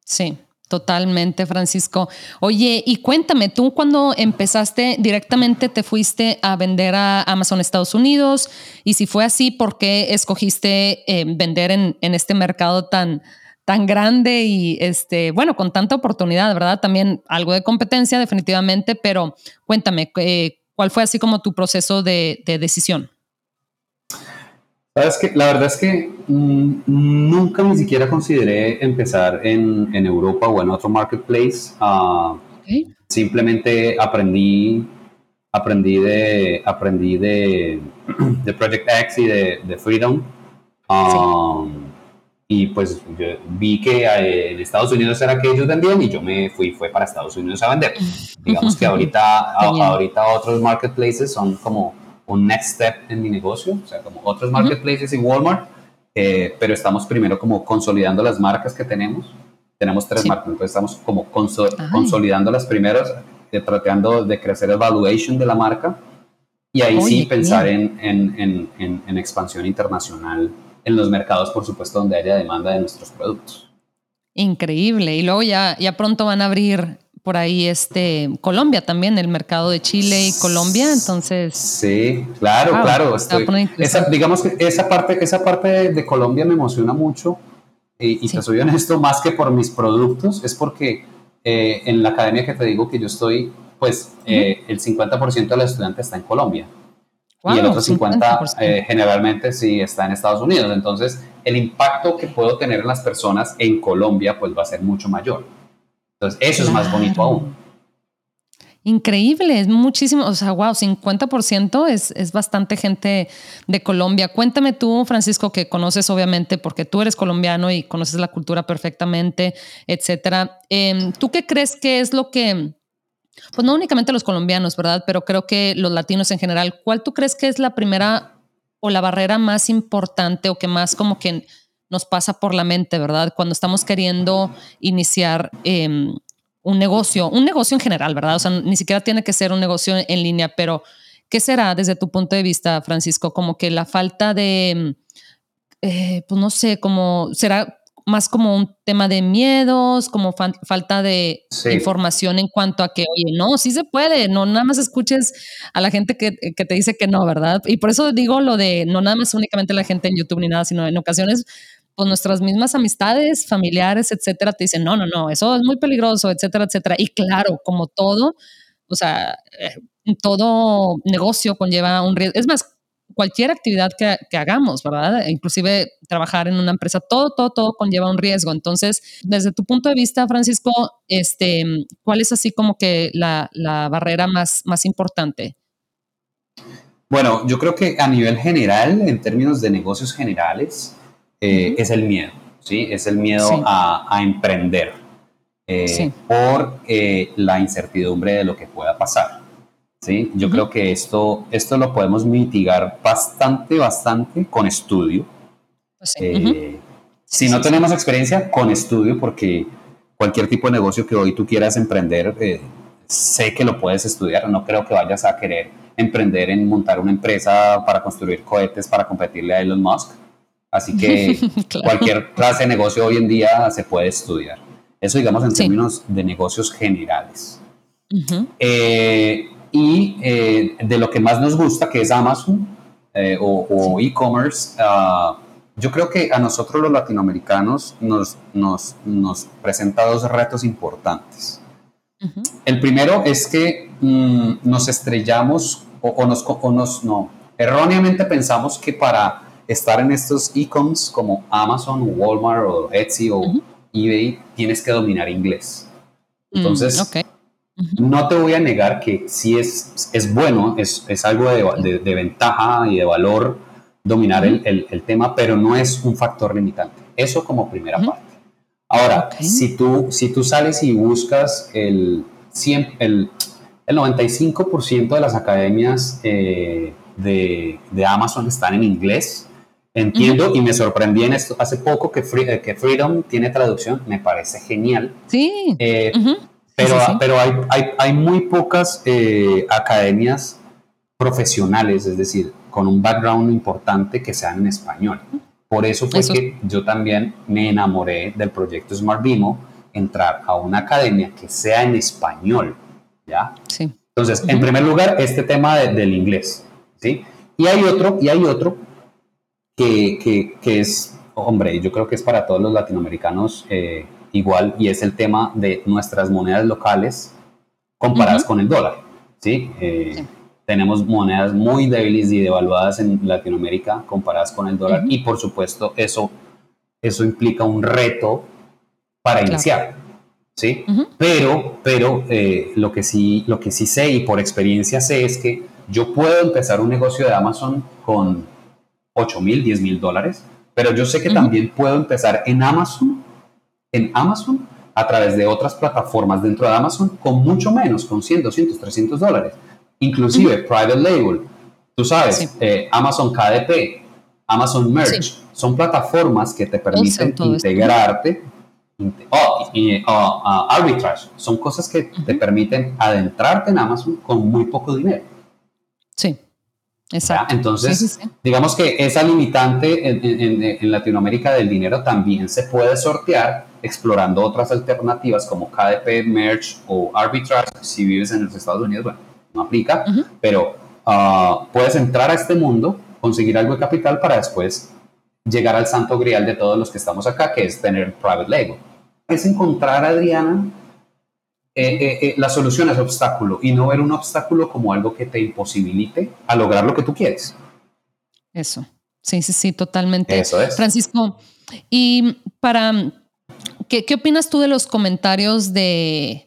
Sí, 0.04 0.38
Totalmente, 0.68 1.46
Francisco. 1.46 2.08
Oye, 2.40 2.82
y 2.84 2.96
cuéntame, 2.96 3.48
tú 3.48 3.72
cuando 3.72 4.12
empezaste 4.16 4.96
directamente 4.98 5.68
te 5.68 5.84
fuiste 5.84 6.40
a 6.42 6.56
vender 6.56 6.96
a 6.96 7.22
Amazon 7.22 7.60
Estados 7.60 7.94
Unidos 7.94 8.50
y 8.82 8.94
si 8.94 9.06
fue 9.06 9.24
así, 9.24 9.52
¿por 9.52 9.78
qué 9.78 10.12
escogiste 10.12 11.04
eh, 11.06 11.24
vender 11.24 11.70
en, 11.70 11.96
este 12.00 12.34
mercado 12.34 12.86
tan, 12.86 13.22
tan 13.64 13.86
grande 13.86 14.42
y 14.42 14.76
este, 14.80 15.30
bueno, 15.30 15.54
con 15.54 15.72
tanta 15.72 15.94
oportunidad, 15.94 16.52
¿verdad? 16.52 16.80
También 16.80 17.22
algo 17.28 17.52
de 17.52 17.62
competencia 17.62 18.18
definitivamente, 18.18 18.96
pero 18.96 19.36
cuéntame, 19.66 20.10
eh, 20.16 20.58
¿cuál 20.74 20.90
fue 20.90 21.04
así 21.04 21.20
como 21.20 21.42
tu 21.42 21.54
proceso 21.54 22.02
de 22.02 22.42
decisión? 22.44 23.08
Sabes 24.96 25.18
que 25.18 25.30
la 25.34 25.48
verdad 25.48 25.64
es 25.64 25.76
que 25.76 26.10
mm, 26.26 26.84
nunca 26.86 27.62
ni 27.62 27.76
siquiera 27.76 28.08
consideré 28.08 28.82
empezar 28.82 29.46
en, 29.46 29.94
en, 29.94 30.06
Europa 30.06 30.48
o 30.48 30.62
en 30.62 30.70
otro 30.70 30.88
marketplace. 30.88 31.74
Ah, 31.78 32.34
Simplemente 33.06 33.96
aprendí, 34.00 34.88
aprendí 35.52 35.98
de, 35.98 36.62
aprendí 36.64 37.18
de, 37.18 37.78
de 38.42 38.52
Project 38.54 38.88
X 38.88 39.18
y 39.18 39.26
de, 39.26 39.60
de 39.64 39.76
Freedom. 39.76 40.22
Um, 40.88 41.92
y 42.48 42.68
pues 42.68 43.02
yo 43.18 43.26
vi 43.50 43.78
que 43.82 44.06
eh, 44.06 44.52
en 44.52 44.60
Estados 44.60 44.92
Unidos 44.92 45.20
era 45.20 45.38
que 45.38 45.50
ellos 45.50 45.66
vendían 45.66 46.00
y 46.00 46.08
yo 46.08 46.22
me 46.22 46.48
fui 46.48 46.70
fue 46.70 46.88
para 46.88 47.04
Estados 47.04 47.36
Unidos 47.36 47.62
a 47.62 47.68
vender. 47.68 47.92
Digamos 48.42 48.74
que 48.74 48.86
ahorita, 48.86 49.52
ahorita 49.52 50.26
otros 50.28 50.62
marketplaces 50.62 51.34
son 51.34 51.56
como 51.56 52.05
un 52.26 52.46
next 52.46 52.74
step 52.74 52.94
en 53.08 53.22
mi 53.22 53.30
negocio, 53.30 53.78
o 53.82 53.86
sea, 53.86 54.02
como 54.02 54.20
otros 54.24 54.50
marketplaces 54.50 55.12
y 55.12 55.16
Walmart, 55.16 55.68
eh, 56.14 56.56
pero 56.58 56.74
estamos 56.74 57.06
primero 57.06 57.38
como 57.38 57.64
consolidando 57.64 58.22
las 58.22 58.40
marcas 58.40 58.74
que 58.74 58.84
tenemos. 58.84 59.32
Tenemos 59.78 60.08
tres 60.08 60.24
marcas, 60.26 60.46
entonces 60.46 60.70
estamos 60.70 60.96
como 61.04 61.26
consolidando 61.92 62.50
las 62.50 62.64
primeras, 62.66 63.14
eh, 63.52 63.60
tratando 63.60 64.24
de 64.24 64.40
crecer 64.40 64.70
el 64.70 64.78
valuation 64.78 65.38
de 65.38 65.46
la 65.46 65.54
marca 65.54 65.98
y 66.72 66.82
ahí 66.82 67.00
sí 67.02 67.26
pensar 67.26 67.68
en, 67.68 67.98
en, 68.00 68.70
en, 68.78 69.02
en 69.06 69.18
expansión 69.18 69.66
internacional 69.66 70.50
en 70.84 70.96
los 70.96 71.10
mercados, 71.10 71.50
por 71.50 71.64
supuesto, 71.64 71.98
donde 71.98 72.16
haya 72.16 72.36
demanda 72.36 72.70
de 72.72 72.80
nuestros 72.80 73.10
productos. 73.10 73.68
Increíble. 74.34 75.16
Y 75.16 75.22
luego 75.22 75.42
ya, 75.42 75.76
ya 75.78 75.96
pronto 75.96 76.26
van 76.26 76.42
a 76.42 76.46
abrir 76.46 76.98
por 77.26 77.36
ahí 77.36 77.66
este 77.66 78.30
Colombia 78.40 78.86
también, 78.86 79.18
el 79.18 79.26
mercado 79.26 79.70
de 79.70 79.82
Chile 79.82 80.28
y 80.28 80.32
Colombia, 80.38 80.92
entonces. 80.92 81.56
Sí, 81.56 82.24
claro, 82.38 82.70
claro. 82.82 83.16
digamos 84.08 84.42
que 84.42 84.54
esa 84.64 84.88
parte, 84.88 85.18
esa 85.20 85.42
parte 85.42 85.92
de, 85.92 86.06
Colombia 86.06 86.44
me 86.44 86.54
emociona 86.54 86.92
mucho 86.92 87.36
y, 87.98 88.24
y 88.24 88.28
te 88.28 88.40
soy 88.40 88.60
honesto, 88.60 89.00
más 89.00 89.20
que 89.20 89.32
por 89.32 89.50
mis 89.50 89.70
productos, 89.70 90.44
es 90.44 90.54
porque 90.54 91.04
eh, 91.42 91.82
en 91.86 92.00
la 92.00 92.10
academia 92.10 92.46
que 92.46 92.54
te 92.54 92.64
digo 92.64 92.88
que 92.88 93.00
yo 93.00 93.08
estoy, 93.08 93.52
pues 93.80 94.12
eh, 94.24 94.62
el 94.68 94.78
50% 94.78 95.48
de 95.48 95.56
los 95.56 95.72
estudiantes 95.72 96.06
está 96.06 96.16
en 96.18 96.22
Colombia 96.22 96.68
y 97.54 97.58
el 97.58 97.66
otro 97.66 97.80
50 97.80 98.40
eh, 98.60 98.84
generalmente 98.86 99.52
sí 99.52 99.80
está 99.80 100.06
en 100.06 100.12
Estados 100.12 100.40
Unidos. 100.40 100.70
Entonces, 100.72 101.24
el 101.44 101.56
impacto 101.56 102.16
que 102.16 102.28
puedo 102.28 102.56
tener 102.56 102.80
en 102.80 102.86
las 102.86 103.00
personas 103.00 103.56
en 103.58 103.80
Colombia 103.80 104.38
pues 104.38 104.56
va 104.56 104.62
a 104.62 104.66
ser 104.66 104.82
mucho 104.82 105.08
mayor. 105.08 105.44
Entonces, 106.20 106.38
eso 106.40 106.62
es 106.62 106.70
más 106.70 106.90
bonito 106.90 107.22
aún. 107.22 107.56
Increíble, 108.84 109.58
es 109.58 109.66
muchísimo, 109.66 110.24
o 110.24 110.34
sea, 110.34 110.52
wow, 110.52 110.72
50% 110.72 111.88
es, 111.88 112.12
es 112.12 112.30
bastante 112.30 112.76
gente 112.76 113.28
de 113.66 113.82
Colombia. 113.82 114.28
Cuéntame 114.28 114.72
tú, 114.72 115.04
Francisco, 115.04 115.50
que 115.50 115.68
conoces 115.68 116.08
obviamente 116.08 116.56
porque 116.56 116.84
tú 116.84 117.02
eres 117.02 117.16
colombiano 117.16 117.68
y 117.72 117.82
conoces 117.82 118.20
la 118.20 118.28
cultura 118.28 118.64
perfectamente, 118.64 119.54
etcétera. 119.88 120.60
Em, 120.70 121.12
¿Tú 121.12 121.32
qué 121.32 121.44
crees 121.44 121.74
que 121.74 121.98
es 121.98 122.12
lo 122.12 122.30
que 122.30 122.74
pues 123.54 123.64
no 123.64 123.74
únicamente 123.74 124.12
los 124.12 124.24
colombianos, 124.24 124.76
¿verdad? 124.76 125.04
Pero 125.06 125.24
creo 125.24 125.46
que 125.46 125.74
los 125.76 125.90
latinos 125.90 126.30
en 126.30 126.38
general. 126.38 126.80
¿Cuál 126.84 127.02
tú 127.02 127.12
crees 127.12 127.34
que 127.34 127.48
es 127.48 127.58
la 127.58 127.74
primera 127.74 128.40
o 128.80 128.90
la 128.90 129.00
barrera 129.00 129.38
más 129.38 129.68
importante 129.68 130.48
o 130.48 130.56
que 130.56 130.68
más 130.68 130.94
como 130.94 131.18
que 131.18 131.46
nos 131.88 132.04
pasa 132.04 132.34
por 132.34 132.54
la 132.54 132.64
mente, 132.64 132.98
¿verdad? 132.98 133.32
Cuando 133.36 133.52
estamos 133.52 133.84
queriendo 133.84 134.54
iniciar 134.80 135.50
em, 135.64 136.14
un 136.62 136.78
negocio, 136.78 137.28
un 137.30 137.44
negocio 137.44 137.76
en 137.76 137.80
general, 137.80 138.14
¿verdad? 138.14 138.36
O 138.36 138.38
sea, 138.38 138.50
ni 138.50 138.76
siquiera 138.76 139.00
tiene 139.00 139.22
que 139.22 139.32
ser 139.32 139.52
un 139.52 139.60
negocio 139.60 139.94
en 139.96 140.22
línea, 140.22 140.48
pero 140.48 140.82
¿qué 141.28 141.40
será 141.40 141.74
desde 141.74 141.96
tu 141.96 142.10
punto 142.10 142.34
de 142.36 142.42
vista, 142.42 142.82
Francisco? 142.82 143.32
Como 143.32 143.56
que 143.56 143.70
la 143.70 143.84
falta 143.84 144.34
de, 144.34 144.96
eh, 145.82 146.22
pues 146.28 146.40
no 146.40 146.50
sé, 146.50 146.80
como 146.80 147.30
será 147.32 147.78
más 148.08 148.28
como 148.28 148.56
un 148.56 148.72
tema 148.84 149.08
de 149.08 149.20
miedos, 149.20 150.08
como 150.08 150.32
falta 150.32 151.02
de 151.02 151.44
información 151.72 152.38
en 152.38 152.46
cuanto 152.46 152.84
a 152.84 152.94
que, 152.94 153.02
oye, 153.02 153.36
no, 153.36 153.58
sí 153.58 153.72
se 153.72 153.82
puede, 153.82 154.28
no 154.28 154.46
nada 154.46 154.62
más 154.62 154.78
escuches 154.78 155.32
a 155.74 155.80
la 155.80 155.90
gente 155.90 156.16
que, 156.16 156.36
que, 156.56 156.64
te 156.64 156.74
dice 156.74 156.96
que 156.96 157.08
no, 157.08 157.26
¿verdad? 157.26 157.60
Y 157.66 157.78
por 157.78 157.90
eso 157.90 158.12
digo 158.12 158.40
lo 158.40 158.56
de 158.56 158.86
no 158.86 159.00
nada 159.00 159.16
más 159.16 159.34
únicamente 159.34 159.74
la 159.74 159.82
gente 159.82 160.06
en 160.06 160.16
YouTube 160.16 160.38
ni 160.38 160.46
nada, 160.46 160.64
sino 160.64 160.86
en 160.86 160.96
ocasiones, 160.96 161.46
pues 161.96 162.06
nuestras 162.06 162.40
mismas 162.40 162.74
amistades, 162.74 163.46
familiares, 163.48 164.12
etcétera, 164.12 164.52
te 164.52 164.64
dicen, 164.64 164.84
no, 164.84 164.96
no, 164.96 165.06
no, 165.06 165.30
eso 165.30 165.56
es 165.56 165.62
muy 165.62 165.76
peligroso, 165.76 166.30
etcétera, 166.30 166.64
etcétera. 166.64 166.94
Y 166.98 167.08
claro, 167.08 167.58
como 167.64 167.86
todo, 167.88 168.36
o 168.86 168.94
sea, 168.94 169.38
eh, 169.58 170.14
todo 170.22 170.96
negocio 171.04 171.56
conlleva 171.56 172.02
un 172.02 172.14
riesgo. 172.14 172.38
Es 172.38 172.46
más, 172.46 172.76
cualquier 173.14 173.50
actividad 173.50 173.90
que, 173.96 174.36
hagamos, 174.36 174.82
¿verdad? 174.82 175.26
Inclusive 175.26 175.90
trabajar 176.08 176.48
en 176.48 176.56
una 176.56 176.70
empresa, 176.70 177.00
todo, 177.00 177.30
todo, 177.34 177.50
todo 177.50 177.72
conlleva 177.72 178.10
un 178.10 178.18
riesgo. 178.18 178.52
Entonces, 178.52 179.20
desde 179.22 179.52
tu 179.52 179.64
punto 179.64 179.88
de 179.88 179.94
vista, 179.94 180.26
Francisco, 180.26 180.70
este, 181.08 181.64
¿cuál 182.02 182.20
es 182.20 182.32
así 182.32 182.52
como 182.52 182.76
que 182.76 183.10
la, 183.14 183.48
barrera 183.90 184.26
más, 184.26 184.62
más 184.64 184.84
importante? 184.84 185.56
Bueno, 187.08 187.46
yo 187.46 187.58
creo 187.58 187.74
que 187.74 187.96
a 187.98 188.08
nivel 188.08 188.36
general, 188.36 189.08
en 189.08 189.20
términos 189.20 189.60
de 189.60 189.70
negocios 189.70 190.12
generales, 190.12 190.95
eh, 191.46 191.74
es 191.78 191.90
el 191.90 192.02
miedo, 192.04 192.32
¿sí? 192.60 192.88
Es 192.90 193.06
el 193.06 193.18
miedo 193.18 193.62
a, 193.64 194.20
emprender 194.20 194.94
eh, 195.66 196.10
por 196.26 196.80
eh, 196.86 197.32
la 197.36 197.58
incertidumbre 197.60 198.32
de 198.34 198.44
lo 198.44 198.56
que 198.56 198.66
pueda 198.66 198.96
pasar. 198.96 199.40
¿sí? 200.00 200.30
Yo 200.34 200.50
creo 200.50 200.70
que 200.70 200.92
esto, 200.92 201.44
esto 201.50 201.76
lo 201.76 201.92
podemos 201.92 202.24
mitigar 202.24 202.98
bastante, 203.02 203.78
bastante 203.78 204.46
con 204.46 204.66
estudio. 204.66 205.24
Pues 205.98 206.12
eh, 206.20 206.78
si 207.24 207.48
no 207.48 207.60
tenemos 207.60 207.92
experiencia, 207.92 208.50
con 208.50 208.70
estudio, 208.70 209.18
porque 209.18 209.66
cualquier 210.16 210.48
tipo 210.48 210.68
de 210.68 210.72
negocio 210.72 211.06
que 211.06 211.16
hoy 211.16 211.34
tú 211.34 211.46
quieras 211.46 211.76
emprender, 211.76 212.34
sé 213.06 213.54
que 213.54 213.64
lo 213.64 213.80
puedes 213.80 214.04
estudiar. 214.04 214.48
No 214.48 214.64
creo 214.64 214.84
que 214.86 214.94
vayas 214.94 215.24
a 215.24 215.36
querer 215.36 215.70
emprender 215.96 216.50
en 216.50 216.68
montar 216.68 217.00
una 217.00 217.10
empresa 217.10 217.82
para 217.84 218.02
construir 218.02 218.42
cohetes 218.42 218.86
para 218.86 219.06
competirle 219.06 219.54
a 219.54 219.60
Elon 219.60 219.82
Musk. 219.82 220.25
Así 220.76 220.96
que 220.96 221.38
cualquier 221.82 222.32
clase 222.34 222.64
de 222.64 222.68
negocio 222.68 223.06
hoy 223.06 223.16
en 223.16 223.28
día 223.28 223.70
se 223.70 223.84
puede 223.84 224.08
estudiar. 224.08 224.58
Eso 225.00 225.18
digamos 225.18 225.44
en 225.44 225.54
términos 225.54 226.02
de 226.08 226.24
negocios 226.24 226.72
generales. 226.72 227.60
eh, 228.58 229.50
y 229.72 230.16
eh, 230.22 230.76
de 230.80 230.98
lo 230.98 231.10
que 231.10 231.20
más 231.20 231.40
nos 231.40 231.56
gusta, 231.56 231.90
que 231.90 232.00
es 232.00 232.10
Amazon 232.10 232.66
eh, 233.12 233.36
o, 233.40 233.98
e-commerce, 234.00 234.76
ah, 234.78 235.38
yo 235.76 235.90
creo 235.90 236.08
que 236.08 236.30
a 236.32 236.38
nosotros 236.38 236.82
los 236.82 236.90
latinoamericanos 236.90 237.94
nos, 238.00 238.36
nos, 238.54 238.96
nos 239.04 239.46
presenta 239.62 240.06
dos 240.06 240.22
retos 240.30 240.64
importantes. 240.64 241.60
El 242.64 242.80
primero 242.80 243.22
es 243.24 243.46
que 243.46 243.90
mm, 244.00 244.54
nos 244.62 244.88
estrellamos 244.88 245.84
o, 246.00 246.24
nos, 246.24 246.44
o 246.46 246.72
nos, 246.72 247.04
no, 247.04 247.30
erróneamente 247.58 248.24
pensamos 248.24 248.78
que 248.78 248.92
para 248.92 249.45
estar 249.68 250.00
en 250.00 250.12
estos 250.12 250.52
e-coms 250.54 251.10
como 251.10 251.44
Amazon, 251.50 252.02
Walmart 252.16 252.66
o 252.66 252.88
Etsy 252.92 253.30
o 253.30 253.42
eBay, 253.92 254.38
tienes 254.54 254.82
que 254.82 254.92
dominar 254.92 255.28
inglés. 255.28 255.88
Mm, 256.52 256.58
Entonces, 256.58 257.12
no 257.98 258.28
te 258.28 258.36
voy 258.36 258.54
a 258.54 258.60
negar 258.60 259.00
que 259.00 259.24
sí 259.28 259.58
es, 259.58 260.10
es 260.12 260.32
bueno, 260.32 260.76
es, 260.78 261.04
es 261.08 261.24
algo 261.24 261.50
de, 261.50 261.98
de, 261.98 262.14
ventaja 262.14 262.86
y 262.88 262.96
de 262.96 263.04
valor 263.04 263.58
dominar 264.02 264.46
el, 264.46 264.86
el, 264.88 265.02
tema, 265.02 265.34
pero 265.34 265.56
no 265.56 265.76
es 265.76 266.02
un 266.04 266.16
factor 266.16 266.54
limitante. 266.54 267.02
Eso 267.16 267.44
como 267.44 267.70
primera 267.70 267.98
parte. 267.98 268.22
Ahora, 268.88 269.28
si, 269.40 269.76
tú, 269.76 270.06
si 270.10 270.32
tú 270.32 270.44
sales 270.44 270.82
y 270.82 270.92
buscas 270.92 271.70
el, 271.74 272.24
el, 272.98 273.30
el 273.86 273.96
95% 273.98 275.08
de 275.08 275.20
las 275.20 275.34
academias 275.34 276.20
eh, 276.22 276.94
de, 277.16 277.80
de, 277.90 278.06
Amazon 278.06 278.46
están 278.46 278.74
en 278.74 278.84
inglés, 278.84 279.45
entiendo 279.96 280.54
y 280.54 280.60
me 280.60 280.74
sorprendí 280.74 281.24
en 281.24 281.32
esto 281.32 281.56
hace 281.58 281.78
poco 281.78 282.12
que, 282.12 282.20
eh, 282.20 282.60
que 282.60 282.74
Freedom 282.74 283.22
tiene 283.22 283.48
traducción, 283.48 284.02
me 284.06 284.18
parece 284.18 284.60
genial. 284.60 285.12
Sí. 285.26 285.74
Eh, 285.78 286.12
pero, 286.76 286.98
pero 287.18 287.40
hay, 287.40 287.52
hay, 287.70 287.84
hay, 287.96 288.12
muy 288.12 288.42
pocas 288.42 289.02
eh, 289.06 289.66
academias 289.70 290.60
profesionales, 291.16 292.04
es 292.04 292.18
decir, 292.18 292.52
con 292.68 292.86
un 292.86 293.00
background 293.00 293.50
importante 293.50 294.22
que 294.22 294.34
sean 294.34 294.58
en 294.58 294.66
español. 294.66 295.18
Por 295.66 295.86
eso 295.86 296.08
fue 296.08 296.20
que 296.20 296.58
yo 296.62 296.84
también 296.84 297.34
me 297.48 297.70
enamoré 297.70 298.34
del 298.36 298.50
proyecto 298.50 298.94
Smart 298.94 299.22
Bimo, 299.22 299.58
entrar 299.94 300.42
a 300.46 300.56
una 300.56 300.78
academia 300.78 301.32
que 301.34 301.48
sea 301.48 301.82
en 301.82 301.96
español, 301.96 302.76
¿ya? 303.26 303.54
Sí. 303.66 303.90
Entonces, 304.14 304.46
en 304.46 304.60
primer 304.60 304.82
lugar, 304.82 305.16
este 305.18 305.42
tema 305.42 305.78
del 305.78 306.14
inglés, 306.14 306.66
¿sí? 307.00 307.24
Y 307.56 307.66
hay 307.66 307.82
otro, 307.82 308.18
y 308.20 308.28
hay 308.28 308.44
otro 308.44 308.76
que, 309.76 310.18
que, 310.18 310.54
que, 310.60 310.80
es, 310.80 311.18
hombre, 311.34 311.78
yo 311.80 311.92
creo 311.92 312.08
que 312.08 312.14
es 312.14 312.22
para 312.22 312.46
todos 312.46 312.60
los 312.60 312.72
latinoamericanos 312.72 313.66
eh, 313.68 314.06
igual 314.32 314.74
y 314.78 314.88
es 314.88 315.02
el 315.02 315.14
tema 315.14 315.52
de 315.54 315.82
nuestras 315.86 316.30
monedas 316.30 316.64
locales 316.64 317.34
comparadas 317.98 318.44
con 318.44 318.60
el 318.60 318.68
dólar. 318.68 319.06
Eh, 319.44 320.12
¿sí? 320.16 320.26
Tenemos 320.64 321.06
monedas 321.06 321.52
muy 321.52 321.86
débiles 321.88 322.32
y 322.32 322.40
devaluadas 322.40 322.98
en 322.98 323.20
Latinoamérica 323.22 324.02
comparadas 324.06 324.50
con 324.50 324.66
el 324.66 324.76
dólar 324.76 325.04
y 325.08 325.18
por 325.18 325.38
supuesto 325.38 325.92
eso, 325.96 326.30
eso 327.00 327.24
implica 327.24 327.62
un 327.62 327.82
reto 327.82 328.44
para 329.22 329.42
iniciar. 329.42 329.94
¿sí? 330.56 330.84
Pero, 331.18 331.78
pero 331.82 332.24
eh, 332.28 332.72
lo, 332.74 332.90
que 332.90 333.02
sí, 333.02 333.44
lo 333.46 333.60
que 333.60 333.70
sí 333.70 333.86
sé 333.86 334.10
y 334.10 334.20
por 334.20 334.40
experiencia 334.40 335.00
sé 335.00 335.24
es 335.24 335.38
que 335.38 335.62
yo 335.88 336.12
puedo 336.12 336.42
empezar 336.42 336.80
un 336.80 336.88
negocio 336.88 337.26
de 337.26 337.34
Amazon 337.34 337.84
con 338.04 338.44
8 339.16 339.40
mil, 339.40 339.64
10 339.64 339.80
mil 339.80 339.98
dólares, 339.98 340.44
pero 340.74 340.94
yo 340.94 341.06
sé 341.06 341.22
que 341.22 341.30
también 341.30 341.72
puedo 341.74 341.96
empezar 341.96 342.42
en 342.46 342.62
Amazon, 342.62 343.24
en 343.90 344.10
Amazon, 344.14 344.68
a 344.94 345.06
través 345.06 345.36
de 345.36 345.46
otras 345.46 345.74
plataformas 345.74 346.42
dentro 346.42 346.66
de 346.68 346.74
Amazon 346.74 347.18
con 347.22 347.42
mucho 347.42 347.70
menos, 347.72 348.04
con 348.04 348.22
100, 348.22 348.42
200, 348.42 348.78
300 348.78 349.20
dólares. 349.20 349.54
Inclusive 349.98 350.58
private 350.58 350.96
label, 350.96 351.42
tú 351.94 352.04
sabes, 352.04 352.56
eh, 352.60 352.88
Amazon 352.92 353.32
KDP, 353.32 354.02
Amazon 354.46 354.92
Merch, 354.92 355.42
son 355.52 355.74
plataformas 355.74 356.54
que 356.54 356.66
te 356.66 356.78
permiten 356.78 357.34
integrarte 357.38 358.42
Oh, 359.28 359.70
y, 359.74 360.02
oh, 360.06 360.42
ah, 360.44 360.68
arbitrage 360.70 361.28
son 361.36 361.58
cosas 361.58 361.86
que 361.86 362.04
te 362.04 362.34
permiten 362.34 362.96
adentrarte 362.98 363.70
en 363.70 363.78
Amazon 363.78 364.16
con 364.16 364.48
muy 364.48 364.66
poco 364.66 364.96
dinero. 364.96 365.22
Sí, 366.16 366.38
exacto. 367.12 367.54
Entonces, 367.54 368.18
digamos 368.42 368.74
que 368.74 368.96
esa 368.98 369.22
limitante 369.22 370.08
en, 370.08 370.90
Latinoamérica 370.90 371.52
del 371.52 371.68
dinero 371.68 372.02
también 372.02 372.48
se 372.48 372.64
puede 372.64 372.96
sortear 372.96 373.66
explorando 373.82 374.42
otras 374.42 374.70
alternativas 374.72 375.46
como 375.46 375.70
KDP, 375.70 376.26
Merge 376.26 376.76
o 376.86 377.10
Arbitrage. 377.14 377.68
Si 377.80 378.04
vives 378.04 378.32
en 378.32 378.44
los 378.44 378.54
Estados 378.54 378.82
Unidos, 378.82 379.04
bueno, 379.04 379.18
no 379.54 379.62
aplica, 379.62 380.04
pero 380.40 380.76
ah, 381.04 381.66
puedes 381.72 381.94
entrar 381.96 382.30
a 382.30 382.34
este 382.34 382.54
mundo, 382.54 382.98
conseguir 383.20 383.56
algo 383.56 383.74
de 383.74 383.80
capital 383.80 384.20
para 384.20 384.36
después 384.36 384.90
llegar 385.48 385.76
al 385.76 385.86
santo 385.86 386.18
grial 386.18 386.44
de 386.44 386.54
todos 386.54 386.78
los 386.78 386.90
que 386.90 386.98
estamos 386.98 387.26
acá, 387.26 387.52
que 387.52 387.64
es 387.64 387.80
tener 387.80 388.14
private 388.14 388.48
label. 388.48 388.76
Es 389.28 389.46
encontrar, 389.46 390.04
Adriana, 390.04 390.66
eh, 391.78 391.88
eh, 391.88 392.18
eh, 392.22 392.34
la 392.38 392.48
solución 392.48 392.88
a 392.88 392.92
ese 392.92 393.02
obstáculo 393.02 393.58
y 393.62 393.72
no 393.72 393.88
ver 393.88 394.00
un 394.00 394.10
obstáculo 394.10 394.70
como 394.70 394.94
algo 394.94 395.14
que 395.14 395.26
te 395.26 395.38
imposibilite 395.38 396.32
a 396.46 396.56
lograr 396.56 396.84
lo 396.84 396.94
que 396.94 397.02
tú 397.02 397.12
quieres. 397.12 397.54
Eso, 398.54 398.86
sí, 399.20 399.42
sí, 399.42 399.52
sí, 399.52 399.72
totalmente. 399.72 400.38
Eso 400.38 400.58
es. 400.58 400.74
Francisco, 400.74 401.38
y 401.90 402.38
para, 402.60 403.12
¿qué, 403.88 404.06
qué 404.06 404.14
opinas 404.14 404.48
tú 404.48 404.58
de 404.58 404.68
los 404.68 404.86
comentarios 404.86 405.74
de 405.74 406.45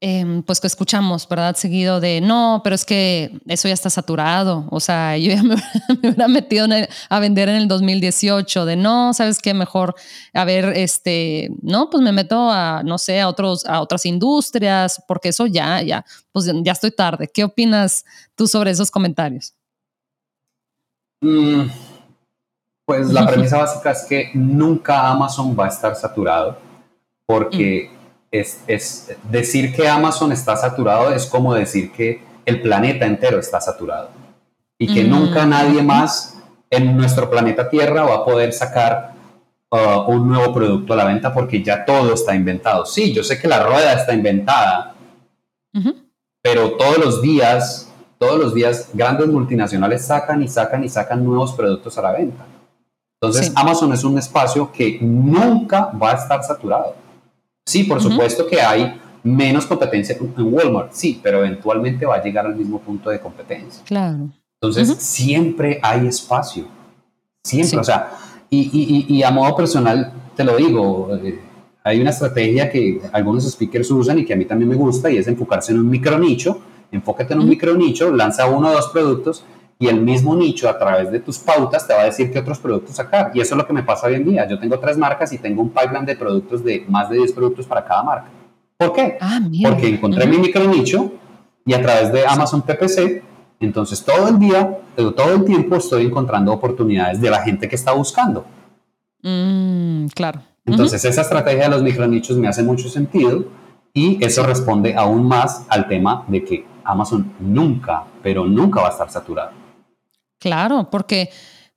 Em, 0.00 0.44
pues 0.44 0.60
que 0.60 0.68
escuchamos, 0.68 1.28
¿verdad? 1.28 1.56
Seguido 1.56 1.98
de, 1.98 2.20
no, 2.20 2.60
pero 2.62 2.76
es 2.76 2.84
que 2.84 3.40
eso 3.48 3.66
ya 3.66 3.74
está 3.74 3.90
saturado. 3.90 4.68
O 4.70 4.78
sea, 4.78 5.18
yo 5.18 5.32
ya 5.32 5.42
me, 5.42 5.56
hubiera 5.98 6.28
metido 6.28 6.68
a 7.08 7.18
vender 7.18 7.48
en 7.48 7.56
el 7.56 7.66
2018, 7.66 8.64
de, 8.64 8.76
no, 8.76 9.12
¿sabes 9.12 9.40
qué? 9.40 9.54
Mejor, 9.54 9.96
a 10.32 10.44
ver, 10.44 10.66
este, 10.76 11.50
no, 11.62 11.90
pues 11.90 12.00
me 12.00 12.12
meto 12.12 12.48
a, 12.48 12.82
no 12.84 12.96
sé, 12.96 13.20
a, 13.20 13.28
otros, 13.28 13.66
a 13.66 13.80
otras 13.80 14.06
industrias, 14.06 15.02
porque 15.08 15.30
eso 15.30 15.46
ya, 15.46 15.82
ya, 15.82 16.04
pues 16.30 16.48
ya 16.62 16.72
estoy 16.72 16.92
tarde. 16.92 17.26
¿Qué 17.26 17.42
opinas 17.42 18.04
tú 18.36 18.46
sobre 18.46 18.70
esos 18.70 18.92
comentarios? 18.92 19.54
Mm, 21.20 21.62
pues 22.84 23.08
la 23.08 23.26
premisa 23.32 23.58
básica 23.58 23.90
es 23.90 24.06
que 24.08 24.30
nunca 24.34 25.08
Amazon 25.08 25.56
va 25.58 25.64
a 25.64 25.70
estar 25.70 25.96
saturado, 25.96 26.56
porque... 27.26 27.90
Mm 27.92 27.97
es, 28.30 29.08
decir 29.30 29.74
que 29.74 29.88
Amazon 29.88 30.32
está 30.32 30.56
saturado 30.56 31.12
es 31.12 31.26
como 31.26 31.54
decir 31.54 31.92
que 31.92 32.22
el 32.44 32.60
planeta 32.60 33.06
entero 33.06 33.38
está 33.38 33.60
saturado 33.60 34.10
y 34.78 34.92
que 34.92 35.04
mm. 35.04 35.10
nunca 35.10 35.46
nadie 35.46 35.82
más 35.82 36.38
en 36.70 36.96
nuestro 36.96 37.30
planeta 37.30 37.68
Tierra 37.68 38.04
va 38.04 38.16
a 38.16 38.24
poder 38.24 38.52
sacar 38.52 39.14
uh, 39.70 40.10
un 40.10 40.28
nuevo 40.28 40.52
producto 40.52 40.92
a 40.92 40.96
la 40.96 41.04
venta 41.04 41.32
porque 41.32 41.62
ya 41.62 41.84
todo 41.84 42.14
está 42.14 42.34
inventado. 42.34 42.84
Sí, 42.84 43.12
yo 43.12 43.24
sé 43.24 43.38
que 43.38 43.48
la 43.48 43.64
rueda 43.64 43.94
está 43.94 44.12
inventada, 44.12 44.94
pero 46.42 46.72
todos 46.72 46.98
los 46.98 47.22
días, 47.22 47.90
todos 48.18 48.38
los 48.38 48.54
días 48.54 48.90
grandes 48.92 49.28
multinacionales 49.28 50.04
sacan 50.04 50.42
y 50.42 50.48
sacan 50.48 50.84
y 50.84 50.88
sacan 50.88 51.24
nuevos 51.24 51.52
productos 51.52 51.96
a 51.98 52.02
la 52.02 52.12
venta. 52.12 52.46
Entonces 53.20 53.52
Amazon 53.56 53.92
es 53.92 54.04
un 54.04 54.16
espacio 54.16 54.70
que 54.70 54.98
nunca 55.00 55.90
va 56.00 56.12
a 56.12 56.14
estar 56.14 56.42
saturado. 56.44 56.94
Sí, 57.68 57.84
por 57.84 58.00
supuesto 58.00 58.46
que 58.46 58.62
hay 58.62 58.98
menos 59.22 59.66
competencia 59.66 60.16
en 60.16 60.54
Walmart, 60.54 60.90
sí, 60.92 61.20
pero 61.22 61.44
eventualmente 61.44 62.06
va 62.06 62.14
a 62.14 62.22
llegar 62.22 62.46
al 62.46 62.56
mismo 62.56 62.80
punto 62.80 63.10
de 63.10 63.20
competencia. 63.20 63.82
Claro. 63.84 64.30
Entonces, 64.54 64.96
siempre 65.02 65.78
hay 65.82 66.06
espacio. 66.06 66.64
Siempre, 67.44 67.78
o 67.78 67.84
sea, 67.84 68.12
y, 68.48 69.22
a 69.22 69.30
modo 69.30 69.54
personal, 69.54 70.10
te 70.34 70.44
lo 70.44 70.56
digo, 70.56 71.10
eh, 71.22 71.38
hay 71.84 72.00
una 72.00 72.08
estrategia 72.08 72.70
que 72.70 73.02
algunos 73.12 73.44
speakers 73.44 73.90
usan 73.90 74.18
y 74.20 74.24
que 74.24 74.32
a 74.32 74.36
mí 74.36 74.46
también 74.46 74.70
me 74.70 74.76
gusta 74.76 75.10
y 75.10 75.18
es 75.18 75.28
enfocarse 75.28 75.72
en 75.72 75.80
un 75.80 75.90
micro 75.90 76.18
nicho. 76.18 76.62
Enfócate 76.90 77.34
en 77.34 77.40
un 77.40 77.50
micro 77.50 77.74
nicho, 77.74 78.10
lanza 78.10 78.46
uno 78.46 78.70
o 78.70 78.72
dos 78.72 78.88
productos 78.88 79.44
y 79.78 79.86
el 79.86 80.00
mismo 80.00 80.34
nicho 80.34 80.68
a 80.68 80.76
través 80.76 81.10
de 81.12 81.20
tus 81.20 81.38
pautas 81.38 81.86
te 81.86 81.94
va 81.94 82.00
a 82.00 82.04
decir 82.06 82.32
qué 82.32 82.40
otros 82.40 82.58
productos 82.58 82.96
sacar. 82.96 83.30
Y 83.32 83.40
eso 83.40 83.54
es 83.54 83.58
lo 83.58 83.66
que 83.66 83.72
me 83.72 83.84
pasa 83.84 84.08
hoy 84.08 84.14
en 84.14 84.24
día. 84.24 84.48
Yo 84.48 84.58
tengo 84.58 84.78
tres 84.80 84.98
marcas 84.98 85.32
y 85.32 85.38
tengo 85.38 85.62
un 85.62 85.70
pipeline 85.70 86.04
de 86.04 86.16
productos 86.16 86.64
de 86.64 86.84
más 86.88 87.08
de 87.08 87.18
10 87.18 87.32
productos 87.32 87.66
para 87.66 87.84
cada 87.84 88.02
marca. 88.02 88.28
¿Por 88.76 88.92
qué? 88.92 89.18
Ah, 89.20 89.40
Porque 89.62 89.88
encontré 89.88 90.26
mi 90.26 90.38
micro 90.38 90.64
nicho 90.64 91.12
y 91.64 91.74
a 91.74 91.82
través 91.82 92.12
de 92.12 92.26
Amazon 92.26 92.62
PPC, 92.62 93.22
entonces 93.60 94.04
todo 94.04 94.28
el 94.28 94.38
día, 94.38 94.78
todo 94.96 95.34
el 95.34 95.44
tiempo 95.44 95.76
estoy 95.76 96.06
encontrando 96.06 96.52
oportunidades 96.52 97.20
de 97.20 97.30
la 97.30 97.42
gente 97.42 97.68
que 97.68 97.76
está 97.76 97.92
buscando. 97.92 98.46
Mm, 99.22 100.06
claro. 100.08 100.40
Entonces 100.64 101.04
esa 101.04 101.22
estrategia 101.22 101.64
de 101.64 101.70
los 101.70 101.82
micronichos 101.82 102.36
me 102.36 102.48
hace 102.48 102.62
mucho 102.62 102.88
sentido 102.88 103.46
y 103.94 104.22
eso 104.24 104.44
responde 104.44 104.94
aún 104.94 105.26
más 105.26 105.66
al 105.68 105.88
tema 105.88 106.24
de 106.28 106.44
que 106.44 106.66
Amazon 106.84 107.32
nunca, 107.40 108.04
pero 108.22 108.44
nunca 108.44 108.80
va 108.80 108.88
a 108.88 108.90
estar 108.90 109.10
saturado. 109.10 109.67
Claro, 110.38 110.88
porque 110.90 111.30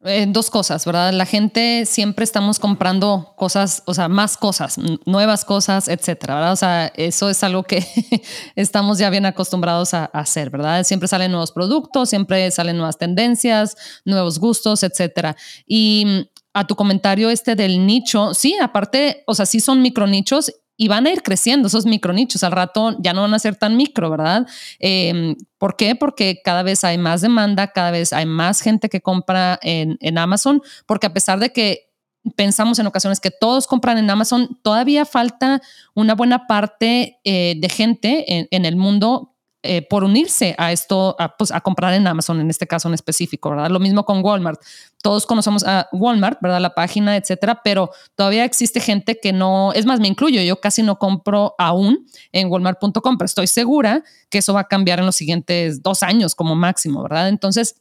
eh, 0.03 0.25
dos 0.27 0.49
cosas, 0.49 0.83
¿verdad? 0.83 1.13
La 1.13 1.27
gente 1.27 1.85
siempre 1.85 2.23
estamos 2.23 2.57
comprando 2.57 3.33
cosas, 3.37 3.83
o 3.85 3.93
sea, 3.93 4.07
más 4.07 4.35
cosas, 4.35 4.79
nuevas 5.05 5.45
cosas, 5.45 5.87
etcétera. 5.87 6.51
O 6.51 6.55
sea, 6.55 6.91
eso 6.95 7.29
es 7.29 7.43
algo 7.43 7.61
que 7.63 7.85
estamos 8.55 8.97
ya 8.97 9.11
bien 9.11 9.27
acostumbrados 9.27 9.93
a, 9.93 10.05
hacer, 10.05 10.49
¿verdad? 10.49 10.83
Siempre 10.85 11.07
salen 11.07 11.29
nuevos 11.29 11.51
productos, 11.51 12.09
siempre 12.09 12.49
salen 12.49 12.77
nuevas 12.77 12.97
tendencias, 12.97 13.75
nuevos 14.03 14.39
gustos, 14.39 14.81
etcétera. 14.81 15.35
Y 15.67 16.05
mm, 16.07 16.21
a 16.53 16.65
tu 16.65 16.75
comentario 16.75 17.29
este 17.29 17.55
del 17.55 17.85
nicho, 17.85 18.33
sí, 18.33 18.57
aparte, 18.59 19.23
o 19.27 19.35
sea, 19.35 19.45
sí 19.45 19.59
son 19.59 19.83
micro 19.83 20.07
nichos 20.07 20.51
y 20.81 20.87
van 20.87 21.05
a 21.05 21.11
ir 21.11 21.21
creciendo 21.21 21.67
esos 21.67 21.85
micronichos. 21.85 22.43
Al 22.43 22.53
rato 22.53 22.97
ya 22.97 23.13
no 23.13 23.21
van 23.21 23.35
a 23.35 23.37
ser 23.37 23.55
tan 23.55 23.77
micro, 23.77 24.09
¿verdad? 24.09 24.47
Em, 24.79 25.35
¿Por 25.59 25.75
qué? 25.75 25.93
Porque 25.93 26.41
cada 26.43 26.63
vez 26.63 26.83
hay 26.83 26.97
más 26.97 27.21
demanda, 27.21 27.67
cada 27.67 27.91
vez 27.91 28.13
hay 28.13 28.25
más 28.25 28.61
gente 28.61 28.89
que 28.89 28.99
compra 28.99 29.59
en, 29.61 30.17
Amazon, 30.17 30.59
porque 30.87 31.05
a 31.05 31.13
pesar 31.13 31.37
de 31.37 31.51
que 31.51 31.91
pensamos 32.35 32.79
en 32.79 32.87
ocasiones 32.87 33.19
que 33.19 33.29
todos 33.29 33.67
compran 33.67 33.99
en 33.99 34.09
Amazon, 34.09 34.57
todavía 34.63 35.05
falta 35.05 35.61
una 35.93 36.15
buena 36.15 36.47
parte 36.47 37.19
eh, 37.25 37.53
de 37.59 37.69
gente 37.69 38.33
en, 38.33 38.47
en, 38.49 38.65
el 38.65 38.75
mundo 38.75 39.30
eh, 39.63 39.83
por 39.87 40.03
unirse 40.03 40.55
a 40.57 40.71
esto, 40.71 41.15
a, 41.19 41.37
pues, 41.37 41.51
a 41.51 41.61
comprar 41.61 41.93
en 41.93 42.07
Amazon 42.07 42.39
en 42.41 42.49
este 42.49 42.65
caso 42.65 42.87
en 42.87 42.95
específico, 42.95 43.51
¿verdad? 43.51 43.69
Lo 43.69 43.79
mismo 43.79 44.05
con 44.05 44.23
Walmart. 44.23 44.59
Todos 45.03 45.27
conocemos 45.27 45.63
a 45.63 45.87
Walmart, 45.91 46.39
¿verdad? 46.41 46.59
La 46.59 46.73
página, 46.73 47.15
etcétera, 47.15 47.61
pero 47.63 47.91
todavía 48.15 48.43
existe 48.43 48.79
gente 48.79 49.19
que 49.21 49.33
no, 49.33 49.71
es 49.73 49.85
más, 49.85 49.99
me 49.99 50.07
incluyo, 50.07 50.41
yo 50.41 50.59
casi 50.59 50.81
no 50.81 50.97
compro 50.97 51.53
aún 51.59 52.07
en 52.31 52.49
walmart.com, 52.49 53.17
pero 53.17 53.25
estoy 53.25 53.45
segura 53.47 54.03
que 54.29 54.39
eso 54.39 54.53
va 54.53 54.61
a 54.61 54.67
cambiar 54.67 54.99
en 54.99 55.05
los 55.05 55.15
siguientes 55.15 55.83
dos 55.83 56.01
años 56.01 56.33
como 56.33 56.55
máximo, 56.55 57.03
¿verdad? 57.03 57.29
Entonces, 57.29 57.75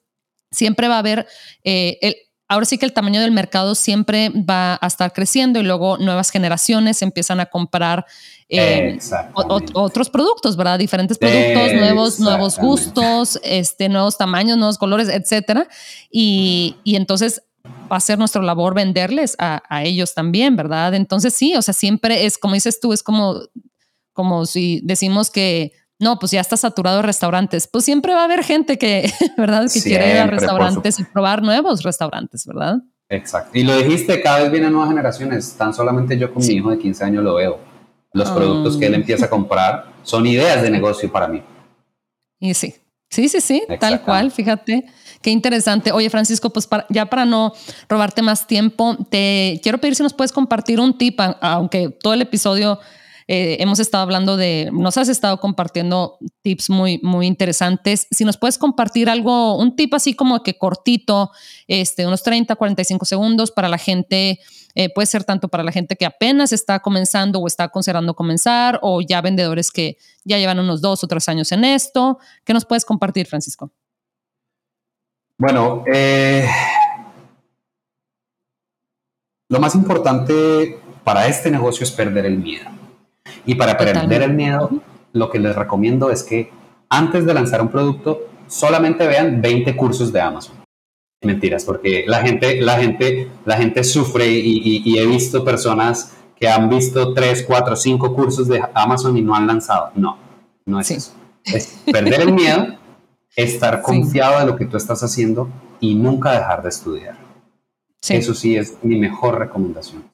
siempre 0.50 0.88
va 0.88 0.96
a 0.96 0.98
haber 0.98 1.26
eh, 1.64 1.98
el 2.02 2.16
ahora 2.50 2.66
sí 2.66 2.78
que 2.78 2.84
el 2.84 2.92
tamaño 2.92 3.20
del 3.20 3.30
mercado 3.30 3.76
siempre 3.76 4.28
va 4.30 4.76
a 4.80 4.86
estar 4.88 5.12
creciendo 5.12 5.60
y 5.60 5.62
luego 5.62 5.98
nuevas 5.98 6.30
generaciones 6.30 7.00
empiezan 7.00 7.38
a 7.38 7.46
comprar 7.46 8.04
eh, 8.48 8.98
otros 9.44 10.10
productos, 10.10 10.56
¿verdad? 10.56 10.76
Diferentes 10.76 11.16
productos, 11.16 11.72
nuevos, 11.74 12.18
nuevos 12.18 12.58
gustos, 12.58 13.38
este, 13.44 13.88
nuevos 13.88 14.18
tamaños, 14.18 14.58
nuevos 14.58 14.78
colores, 14.78 15.08
etcétera. 15.08 15.68
Y, 16.10 16.74
entonces 16.84 17.40
va 17.64 17.98
a 17.98 18.00
ser 18.00 18.18
nuestra 18.18 18.42
labor 18.42 18.74
venderles 18.74 19.36
a, 19.38 19.62
ellos 19.84 20.12
también, 20.14 20.56
¿verdad? 20.56 20.94
Entonces 20.94 21.32
sí, 21.32 21.54
o 21.54 21.62
sea, 21.62 21.72
siempre 21.72 22.26
es 22.26 22.36
como 22.36 22.54
dices 22.54 22.80
tú, 22.80 22.92
es 22.92 23.04
como, 23.04 23.42
como 24.12 24.44
si 24.44 24.80
decimos 24.82 25.30
que 25.30 25.70
no, 26.00 26.18
pues 26.18 26.32
ya 26.32 26.40
está 26.40 26.56
saturado 26.56 26.96
de 26.96 27.02
restaurantes. 27.02 27.68
Pues 27.68 27.84
siempre 27.84 28.14
va 28.14 28.22
a 28.22 28.24
haber 28.24 28.42
gente 28.42 28.78
que, 28.78 29.12
¿verdad? 29.36 29.70
Que 29.72 29.82
quiere 29.82 30.10
ir 30.10 30.16
a 30.16 30.26
restaurantes 30.26 30.98
y 30.98 31.04
probar 31.04 31.42
nuevos 31.42 31.82
restaurantes, 31.82 32.46
¿verdad? 32.46 32.78
Exacto. 33.10 33.50
Y 33.58 33.64
lo 33.64 33.76
dijiste, 33.76 34.22
cada 34.22 34.40
vez 34.40 34.50
vienen 34.50 34.72
nuevas 34.72 34.88
generaciones. 34.88 35.54
Tan 35.58 35.74
solamente 35.74 36.16
yo 36.16 36.32
con 36.32 36.44
mi 36.44 36.54
hijo 36.54 36.70
de 36.70 36.78
15 36.78 37.04
años 37.04 37.22
lo 37.22 37.34
veo. 37.34 37.60
Los 38.12 38.30
productos 38.30 38.76
que 38.76 38.86
él 38.86 38.94
empieza 38.94 39.26
a 39.26 39.30
comprar 39.30 39.92
son 40.02 40.26
ideas 40.26 40.62
de 40.62 40.70
negocio 40.70 41.12
para 41.12 41.28
mí. 41.28 41.42
Y 42.40 42.54
sí, 42.54 42.74
sí, 43.10 43.28
sí, 43.28 43.40
sí, 43.40 43.62
tal 43.78 44.02
cual, 44.02 44.30
fíjate. 44.30 44.86
Qué 45.20 45.30
interesante. 45.30 45.92
Oye, 45.92 46.08
Francisco, 46.08 46.48
pues 46.50 46.66
ya 46.88 47.06
para 47.06 47.26
no 47.26 47.52
robarte 47.88 48.22
más 48.22 48.46
tiempo, 48.46 48.96
te 49.10 49.60
quiero 49.62 49.78
pedir 49.78 49.94
si 49.94 50.02
nos 50.02 50.14
puedes 50.14 50.32
compartir 50.32 50.80
un 50.80 50.96
tip, 50.96 51.20
aunque 51.40 51.90
todo 51.90 52.14
el 52.14 52.22
episodio 52.22 52.78
eh, 53.32 53.62
hemos 53.62 53.78
estado 53.78 54.02
hablando 54.02 54.36
de, 54.36 54.70
nos 54.72 54.98
has 54.98 55.08
estado 55.08 55.38
compartiendo 55.38 56.18
tips 56.42 56.68
muy, 56.68 56.98
muy 57.04 57.28
interesantes. 57.28 58.08
Si 58.10 58.24
nos 58.24 58.36
puedes 58.36 58.58
compartir 58.58 59.08
algo, 59.08 59.56
un 59.56 59.76
tip 59.76 59.94
así 59.94 60.14
como 60.14 60.42
que 60.42 60.58
cortito, 60.58 61.30
este, 61.68 62.08
unos 62.08 62.24
30, 62.24 62.56
45 62.56 63.04
segundos 63.04 63.52
para 63.52 63.68
la 63.68 63.78
gente, 63.78 64.40
eh, 64.74 64.92
puede 64.92 65.06
ser 65.06 65.22
tanto 65.22 65.46
para 65.46 65.62
la 65.62 65.70
gente 65.70 65.94
que 65.94 66.06
apenas 66.06 66.52
está 66.52 66.80
comenzando 66.80 67.38
o 67.38 67.46
está 67.46 67.68
considerando 67.68 68.14
comenzar 68.14 68.80
o 68.82 69.00
ya 69.00 69.20
vendedores 69.20 69.70
que 69.70 69.96
ya 70.24 70.36
llevan 70.36 70.58
unos 70.58 70.80
dos 70.80 71.04
o 71.04 71.06
tres 71.06 71.28
años 71.28 71.52
en 71.52 71.62
esto. 71.62 72.18
¿Qué 72.42 72.52
nos 72.52 72.64
puedes 72.64 72.84
compartir, 72.84 73.28
Francisco? 73.28 73.70
Bueno, 75.38 75.84
eh, 75.86 76.48
lo 79.48 79.60
más 79.60 79.76
importante 79.76 80.80
para 81.04 81.28
este 81.28 81.48
negocio 81.48 81.84
es 81.84 81.92
perder 81.92 82.26
el 82.26 82.36
miedo. 82.36 82.80
Y 83.46 83.54
para 83.54 83.76
perder 83.76 84.22
el 84.22 84.34
miedo, 84.34 84.70
lo 85.12 85.30
que 85.30 85.38
les 85.38 85.54
recomiendo 85.54 86.10
es 86.10 86.22
que 86.22 86.50
antes 86.88 87.24
de 87.24 87.34
lanzar 87.34 87.62
un 87.62 87.68
producto, 87.68 88.26
solamente 88.46 89.06
vean 89.06 89.40
20 89.40 89.76
cursos 89.76 90.12
de 90.12 90.20
Amazon. 90.20 90.56
Mentiras, 91.22 91.64
porque 91.64 92.04
la 92.06 92.22
gente, 92.22 92.60
la 92.62 92.78
gente, 92.78 93.28
la 93.44 93.56
gente 93.56 93.84
sufre 93.84 94.26
y, 94.26 94.98
he 94.98 95.06
visto 95.06 95.44
personas 95.44 96.16
que 96.34 96.48
han 96.48 96.68
visto 96.68 97.12
3, 97.12 97.44
4, 97.46 97.76
5 97.76 98.14
cursos 98.14 98.48
de 98.48 98.62
Amazon 98.74 99.16
y 99.16 99.22
no 99.22 99.34
han 99.34 99.46
lanzado. 99.46 99.90
No, 99.94 100.16
no 100.64 100.80
es 100.80 100.90
eso. 100.90 101.12
Es 101.44 101.82
perder 101.90 102.22
el 102.22 102.32
miedo, 102.32 102.78
estar 103.36 103.82
confiado 103.82 104.40
de 104.40 104.46
lo 104.46 104.56
que 104.56 104.64
tú 104.64 104.76
estás 104.76 105.02
haciendo 105.02 105.48
y 105.78 105.94
nunca 105.94 106.32
dejar 106.32 106.62
de 106.62 106.70
estudiar. 106.70 107.18
Eso 108.08 108.34
sí 108.34 108.56
es 108.56 108.78
mi 108.82 108.98
mejor 108.98 109.38
recomendación. 109.38 110.10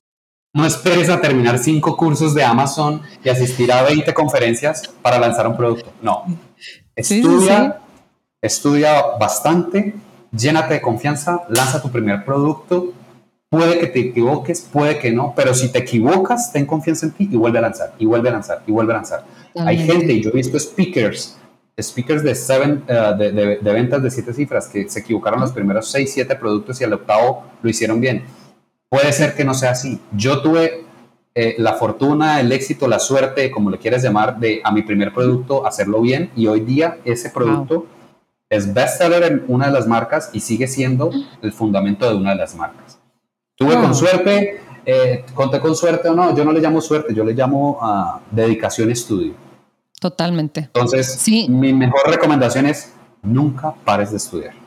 No 0.57 0.65
esperes 0.65 1.11
a 1.11 1.21
terminar 1.21 1.59
cinco 1.59 1.99
cursos 1.99 2.35
de 2.35 2.43
Amazon 2.43 3.03
y 3.23 3.29
asistir 3.29 3.71
a 3.71 3.83
20 3.83 4.15
conferencias 4.15 4.91
para 5.03 5.19
lanzar 5.19 5.47
un 5.47 5.55
producto. 5.55 5.93
No. 6.01 6.25
Estudia, 6.95 7.79
estudia 8.41 9.03
bastante, 9.21 9.95
llénate 10.33 10.73
de 10.73 10.81
confianza, 10.81 11.43
lanza 11.51 11.83
tu 11.83 11.91
primer 11.91 12.25
producto. 12.25 12.95
Puede 13.51 13.79
que 13.79 13.89
te 13.89 14.01
equivoques, 14.01 14.63
puede 14.63 14.99
que 14.99 15.13
no, 15.13 15.35
pero 15.37 15.53
si 15.53 15.71
te 15.71 15.81
equivocas, 15.81 16.51
ten 16.51 16.65
confianza 16.65 17.05
en 17.05 17.13
ti 17.13 17.29
y 17.31 17.37
vuelve 17.37 17.59
a 17.59 17.61
lanzar, 17.61 17.93
y 17.99 18.07
vuelve 18.07 18.31
a 18.31 18.33
lanzar, 18.33 18.63
y 18.67 18.73
vuelve 18.73 18.95
a 18.95 18.97
lanzar. 18.97 19.25
Hay 19.57 19.77
gente, 19.77 20.15
y 20.15 20.23
yo 20.23 20.31
he 20.31 20.37
visto 20.37 20.59
speakers, 20.59 21.37
speakers 21.79 22.23
de, 22.23 22.35
seven, 22.35 22.83
eh, 22.89 23.15
de, 23.19 23.33
de, 23.61 23.73
ventas 23.75 24.03
de 24.03 24.11
siete 24.11 24.33
cifras 24.33 24.69
que 24.69 24.89
se 24.89 25.01
equivocaron 25.01 25.39
los 25.39 25.53
primeros 25.53 25.91
seis, 25.91 26.15
siete 26.15 26.35
productos 26.35 26.81
y 26.81 26.85
al 26.85 26.95
octavo 26.95 27.45
lo 27.61 27.69
hicieron 27.69 28.01
bien 28.01 28.25
Puede 28.89 29.13
ser 29.13 29.35
que 29.35 29.45
no 29.45 29.55
sea 29.55 29.73
así. 29.73 30.01
Yo 30.13 30.43
tuve 30.43 30.85
eh, 31.35 31.55
la 31.59 31.75
fortuna, 31.75 32.41
el 32.41 32.51
éxito, 32.53 32.89
la 32.89 32.99
suerte, 32.99 33.51
como 33.51 33.71
le 33.71 33.79
quieras 33.79 34.03
llamar, 34.03 34.39
de 34.39 34.61
a 34.65 34.73
mi 34.73 34.83
primer 34.83 35.13
producto 35.13 35.67
hacerlo 35.67 36.01
bien 36.01 36.31
y 36.35 36.47
hoy 36.47 36.61
día 36.61 36.99
ese 37.05 37.31
producto 37.31 37.87
es 38.49 38.73
bestseller 38.73 39.23
en 39.25 39.45
una 39.49 39.67
de 39.67 39.73
las 39.73 39.87
marcas 39.87 40.31
y 40.33 40.41
sigue 40.41 40.67
siendo 40.67 41.11
el 41.43 41.53
fundamento 41.53 42.09
de 42.09 42.17
una 42.17 42.31
de 42.31 42.37
las 42.37 42.55
marcas. 42.55 42.99
Tuve 43.57 43.75
con 43.75 43.95
suerte, 43.95 44.61
eh, 44.85 45.25
conté 45.35 45.61
con 45.61 45.75
suerte 45.75 46.09
o 46.09 46.15
no, 46.15 46.35
yo 46.35 46.45
no 46.45 46.53
le 46.53 46.61
llamo 46.61 46.81
suerte, 46.81 47.13
yo 47.13 47.25
le 47.25 47.35
llamo 47.35 47.79
uh, 47.83 48.21
dedicación 48.31 48.91
estudio. 48.91 49.35
Totalmente. 50.01 50.61
Entonces, 50.61 51.07
sí. 51.07 51.49
mi 51.49 51.73
mejor 51.73 52.03
recomendación 52.07 52.67
es 52.67 52.93
nunca 53.23 53.75
pares 53.85 54.11
de 54.11 54.19
estudiar. 54.19 54.66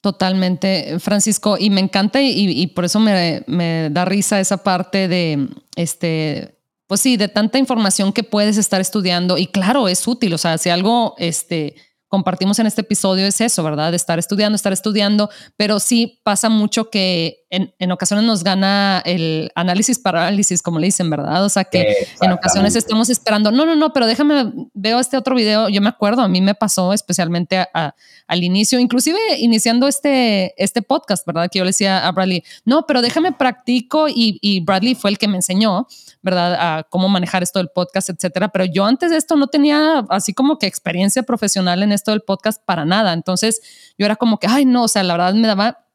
Totalmente, 0.00 0.98
Francisco, 0.98 1.56
y 1.58 1.68
me 1.68 1.82
encanta 1.82 2.22
y, 2.22 2.66
por 2.68 2.86
eso 2.86 2.98
me, 3.00 3.44
me, 3.46 3.90
da 3.90 4.06
risa 4.06 4.40
esa 4.40 4.62
parte 4.62 5.08
de, 5.08 5.48
este, 5.76 6.58
pues 6.86 7.02
sí, 7.02 7.18
de 7.18 7.28
tanta 7.28 7.58
información 7.58 8.12
que 8.14 8.22
puedes 8.22 8.56
estar 8.56 8.80
estudiando 8.80 9.36
y 9.36 9.46
claro, 9.46 9.88
es 9.88 10.08
útil, 10.08 10.32
o 10.32 10.38
sea, 10.38 10.56
si 10.56 10.70
algo, 10.70 11.14
este, 11.18 11.74
compartimos 12.10 12.58
en 12.58 12.66
este 12.66 12.80
episodio 12.80 13.24
es 13.24 13.40
eso, 13.40 13.62
¿verdad? 13.62 13.92
De 13.92 13.96
estar 13.96 14.18
estudiando, 14.18 14.56
estar 14.56 14.72
estudiando, 14.72 15.30
pero 15.56 15.78
sí 15.78 16.20
pasa 16.24 16.48
mucho 16.48 16.90
que 16.90 17.44
en, 17.50 17.72
en 17.78 17.92
ocasiones 17.92 18.24
nos 18.24 18.42
gana 18.42 19.00
el 19.06 19.52
análisis 19.54 19.98
parálisis, 20.00 20.60
como 20.60 20.80
le 20.80 20.86
dicen, 20.86 21.08
¿verdad? 21.08 21.44
O 21.44 21.48
sea 21.48 21.62
que 21.62 22.08
en 22.20 22.32
ocasiones 22.32 22.74
estamos 22.74 23.10
esperando, 23.10 23.52
no, 23.52 23.64
no, 23.64 23.76
no, 23.76 23.92
pero 23.92 24.06
déjame, 24.06 24.52
veo 24.74 24.98
este 24.98 25.16
otro 25.16 25.36
video, 25.36 25.68
yo 25.68 25.80
me 25.80 25.88
acuerdo, 25.88 26.22
a 26.22 26.28
mí 26.28 26.40
me 26.40 26.56
pasó 26.56 26.92
especialmente 26.92 27.64
al 27.72 28.44
inicio, 28.44 28.80
inclusive 28.80 29.18
iniciando 29.38 29.86
este, 29.86 30.52
este 30.62 30.82
podcast, 30.82 31.24
¿verdad? 31.24 31.48
Que 31.50 31.60
yo 31.60 31.64
le 31.64 31.70
decía 31.70 32.08
a 32.08 32.10
Bradley, 32.10 32.42
no, 32.64 32.86
pero 32.86 33.02
déjame 33.02 33.30
practico 33.30 34.08
y, 34.08 34.38
y 34.42 34.60
Bradley 34.60 34.96
fue 34.96 35.10
el 35.10 35.18
que 35.18 35.28
me 35.28 35.36
enseñó, 35.36 35.86
¿verdad? 36.22 36.54
A 36.58 36.82
cómo 36.82 37.08
manejar 37.08 37.44
esto 37.44 37.60
del 37.60 37.68
podcast, 37.68 38.10
etcétera, 38.10 38.48
pero 38.48 38.64
yo 38.64 38.84
antes 38.84 39.12
de 39.12 39.16
esto 39.16 39.36
no 39.36 39.46
tenía 39.46 40.04
así 40.08 40.34
como 40.34 40.58
que 40.58 40.66
experiencia 40.66 41.22
profesional 41.22 41.84
en 41.84 41.99
esto 42.00 42.10
del 42.10 42.22
podcast 42.22 42.62
para 42.64 42.84
nada. 42.84 43.12
Entonces 43.12 43.60
yo 43.98 44.06
era 44.06 44.16
como 44.16 44.38
que, 44.38 44.46
ay, 44.46 44.64
no, 44.64 44.84
o 44.84 44.88
sea, 44.88 45.02
la 45.02 45.14
verdad 45.14 45.34
me 45.34 45.46
daba 45.46 45.86